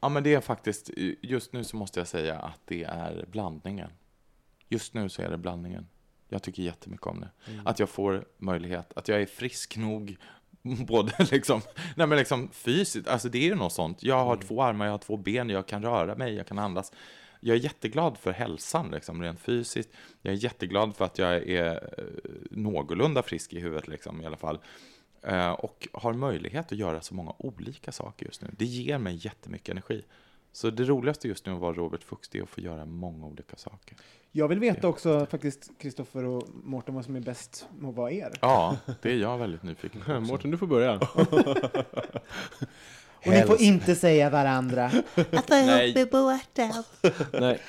[0.00, 0.90] Ja, men det är faktiskt,
[1.22, 3.90] just nu så måste jag säga att det är blandningen.
[4.68, 5.86] Just nu så är det blandningen.
[6.28, 7.30] Jag tycker jättemycket om det.
[7.64, 10.16] Att jag får möjlighet, att jag är frisk nog,
[10.86, 11.60] både liksom,
[11.96, 14.02] nej men liksom fysiskt, alltså det är ju något sånt.
[14.02, 16.92] Jag har två armar, jag har två ben, jag kan röra mig, jag kan andas.
[17.40, 19.90] Jag är jätteglad för hälsan, liksom, rent fysiskt.
[20.22, 22.04] Jag är jätteglad för att jag är eh,
[22.50, 24.58] någorlunda frisk i huvudet, liksom, i alla fall.
[25.28, 28.48] Eh, och har möjlighet att göra så många olika saker just nu.
[28.56, 30.04] Det ger mig jättemycket energi.
[30.52, 33.26] Så det roligaste just nu att vara Robert Fuchs, det är att få göra många
[33.26, 33.96] olika saker.
[34.32, 38.12] Jag vill veta också faktiskt, Kristoffer och Mårten, vad som är bäst med att vara
[38.12, 38.32] er.
[38.40, 40.20] Ja, det är jag väldigt nyfiken på.
[40.20, 41.00] Mårten, du får börja.
[43.26, 44.90] Och ni får inte säga varandra.
[45.48, 46.06] Nej.
[47.32, 47.60] Nej.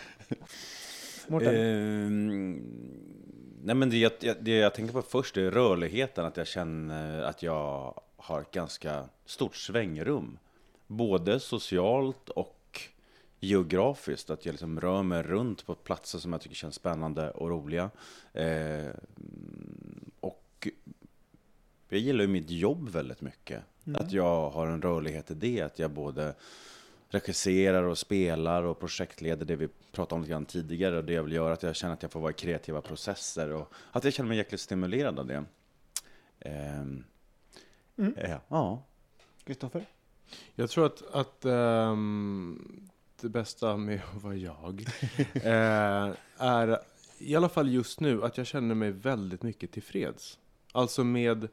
[1.28, 1.56] Mårten?
[1.56, 2.62] Ehm,
[3.64, 7.44] nej men det, jag- det jag tänker på först är rörligheten, att jag känner att
[7.44, 10.38] jag har ett ganska stort svängrum.
[10.88, 12.82] Både socialt och
[13.40, 17.50] geografiskt, att jag liksom rör mig runt på platser som jag tycker känns spännande och
[17.50, 17.90] roliga.
[18.34, 18.88] Eh,
[20.20, 20.68] och
[21.90, 23.64] jag gillar ju mitt jobb väldigt mycket.
[23.96, 26.36] Att jag har en rörlighet i det, att jag både
[27.10, 31.24] regisserar och spelar och projektleder det vi pratade om lite grann tidigare och det jag
[31.24, 34.14] vill göra att jag känner att jag får vara i kreativa processer och att jag
[34.14, 35.44] känner mig jäkligt stimulerad av det.
[36.40, 37.04] Ehm,
[37.96, 38.84] ja, ja.
[39.44, 39.86] Kristoffer?
[40.56, 42.90] Jag tror att, att ehm,
[43.22, 44.86] det bästa med att vara jag
[45.34, 46.80] eh, är,
[47.18, 50.40] i alla fall just nu, att jag känner mig väldigt mycket tillfreds.
[50.72, 51.48] Alltså med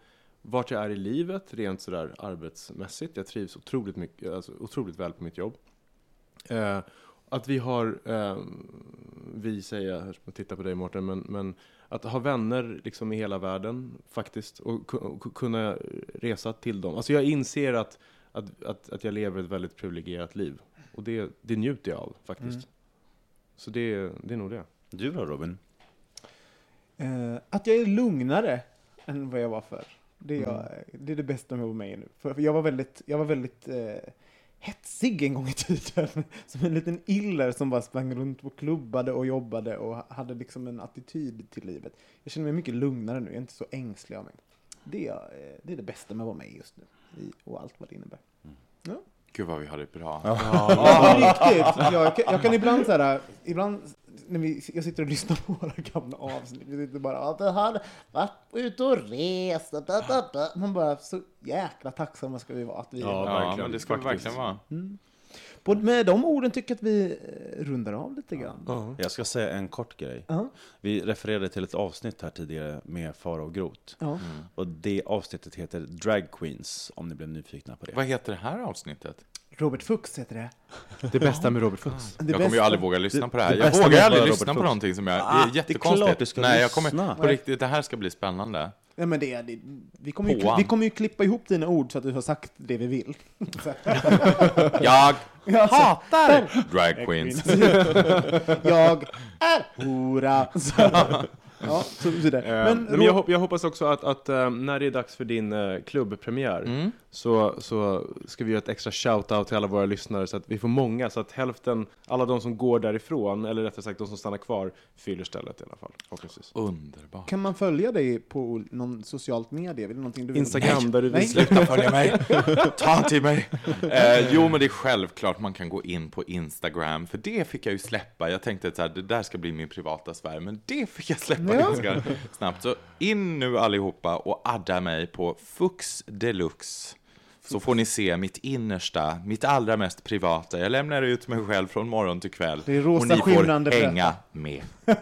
[0.48, 3.16] vart jag är i livet, rent sådär arbetsmässigt.
[3.16, 5.56] Jag trivs otroligt, mycket, alltså otroligt väl på mitt jobb.
[6.48, 6.80] Eh,
[7.28, 8.38] att vi har, eh,
[9.34, 11.54] vi säger jag, jag tittar på dig Mårten, men, men
[11.88, 15.76] att ha vänner liksom i hela världen faktiskt och ku- kunna
[16.14, 16.96] resa till dem.
[16.96, 17.98] Alltså jag inser att,
[18.32, 20.60] att, att, att jag lever ett väldigt privilegierat liv
[20.94, 22.68] och det, det njuter jag av faktiskt.
[23.56, 24.64] Så det, det är nog det.
[24.90, 25.58] Du då Robin?
[26.96, 28.60] Eh, att jag är lugnare
[29.04, 29.86] än vad jag var förr.
[30.26, 32.08] Det är, jag, det, är det bästa med att vara med nu.
[32.18, 33.94] För jag var väldigt, jag var väldigt eh,
[34.58, 36.08] hetsig en gång i tiden.
[36.46, 40.66] Som en liten iller som bara sprang runt och klubbade och jobbade och hade liksom
[40.66, 41.92] en attityd till livet.
[42.22, 44.34] Jag känner mig mycket lugnare nu, jag är inte så ängslig av mig.
[44.84, 46.84] Det är, eh, det är det bästa med att vara med just nu.
[47.24, 48.18] I, och allt vad det innebär.
[49.32, 50.20] Gud vad vi har det bra.
[50.24, 50.68] Ja,
[51.14, 51.92] på riktigt.
[51.92, 53.80] Jag, kan- jag kan ibland så här, ibland
[54.28, 57.50] när vi, jag sitter och lyssnar på våra gamla avsnitt, vi sitter bara ja, det
[57.50, 57.80] har
[58.12, 60.52] varit ute och rest, da, da, da, da.
[60.56, 63.80] man bara så jäkla tacksamma ska vi vara att vi Ja, Ja, verkligen, men det
[63.80, 64.26] ska vi faktiskt.
[64.26, 64.58] verkligen vara.
[65.62, 67.18] på, Med de orden tycker jag att vi
[67.58, 68.96] eh, rundar av lite grann.
[68.98, 70.24] Jag ska säga en kort grej.
[70.26, 70.48] Ja.
[70.80, 73.96] Vi refererade till ett avsnitt här tidigare med Fara och Grot.
[73.98, 74.18] Ja.
[74.54, 77.92] Och det avsnittet heter Drag Queens, om ni blev nyfikna på det.
[77.92, 79.24] Vad heter det här avsnittet?
[79.58, 80.50] Robert Fuchs heter det.
[81.12, 82.16] Det bästa med Robert Fuchs.
[82.18, 83.56] det jag kommer ju aldrig våga lyssna det- på det här.
[83.56, 84.62] det Jag vågar aldrig Robert lyssna på Fuchs.
[84.64, 85.20] någonting som jag...
[85.20, 86.04] Ah, det är det är jättekonstigt.
[86.06, 86.90] klart du ska Nej, jag kommer...
[86.90, 87.14] lyssna.
[87.14, 88.70] På riktigt, det här ska bli spännande.
[88.96, 89.58] Ja, men det, det,
[90.00, 92.52] vi, kommer ju, vi kommer ju klippa ihop dina ord så att du har sagt
[92.56, 93.16] det vi vill.
[94.80, 95.14] Jag
[95.68, 97.46] hatar drag queens.
[98.62, 99.04] jag
[99.40, 100.48] är hora.
[101.60, 102.64] Ja, så, så där.
[102.74, 105.24] Men, Men, jag, hop- jag hoppas också att, att eh, när det är dags för
[105.24, 106.90] din uh, klubbpremiär Mm.
[107.10, 110.58] så, så ska vi göra ett extra shout-out till alla våra lyssnare så att vi
[110.58, 114.16] får många, så att hälften, alla de som går därifrån, eller rättare sagt de som
[114.16, 115.92] stannar kvar, fyller stället i alla fall.
[116.08, 116.50] Förhoppningsvis.
[116.54, 117.28] Underbart.
[117.28, 119.84] kan man följa dig på någon socialt medie?
[119.84, 120.40] Är det någonting du vill?
[120.40, 121.20] Instagram där du Nej.
[121.20, 121.44] visar...
[121.44, 122.12] Sluta följa mig!
[122.78, 123.48] Ta han till mig!
[123.82, 127.66] Eh, jo, men det är självklart man kan gå in på Instagram, för det fick
[127.66, 128.30] jag ju släppa.
[128.30, 131.45] Jag tänkte att det där ska bli min privata sfär, men det fick jag släppa
[131.54, 131.60] Ja.
[131.60, 132.62] ganska snabbt.
[132.62, 136.96] Så in nu allihopa och adda mig på Fux Deluxe.
[137.48, 140.58] Så får ni se mitt innersta, mitt allra mest privata.
[140.58, 142.62] Jag lämnar ut mig själv från morgon till kväll.
[142.66, 144.62] Det är rosa och ni får hänga med.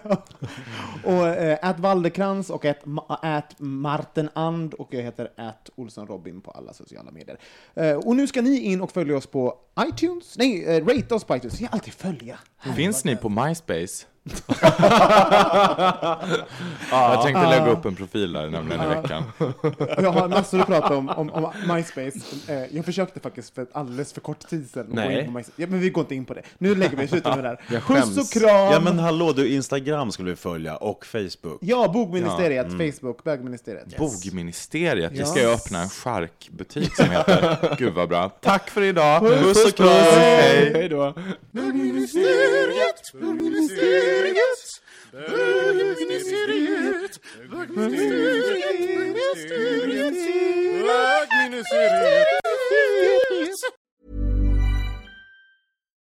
[1.05, 6.41] Och äh, att Waldekrans och Ma- at Martin And och jag heter att Olsson Robin
[6.41, 7.39] på alla sociala medier.
[7.75, 10.39] Eh, och nu ska ni in och följa oss på iTunes.
[10.39, 11.61] Nej, uh, rate oss på iTunes.
[11.61, 12.39] Jag alltid följa.
[12.77, 14.07] Finns ni på MySpace?
[16.91, 19.23] Jag tänkte lägga upp en profil där nämligen i veckan.
[20.03, 22.19] Jag har massor att prata om, om, om MySpace.
[22.49, 24.83] Eh, jag försökte faktiskt för alldeles för kort tid sedan.
[24.83, 25.21] att gå Nej.
[25.21, 25.63] in på MySpace.
[25.63, 26.43] Ja, men vi går inte in på det.
[26.59, 27.61] Nu lägger vi slutet med det där.
[27.71, 28.51] Jag Puss och kram!
[28.73, 31.59] Ja men hallå du, Instagram skulle vi följa och Facebook.
[31.61, 32.67] Ja, Bogministeriet,
[33.01, 33.97] Facebook, Bögministeriet.
[33.97, 35.13] Bogministeriet.
[35.13, 35.27] Det Ja.
[35.27, 37.75] ska jag öppna en charkbutik som heter.
[37.79, 38.29] Gud vad bra.
[38.29, 39.21] Tack för idag.
[39.21, 39.89] Puss och kram.
[39.89, 40.73] Hej.
[40.75, 41.15] Hej då!
[41.51, 44.14] Bögministeriet, bögministeriet,
[45.13, 50.15] bögministeriet, bögministeriet,
[50.87, 52.29] bögministeriet.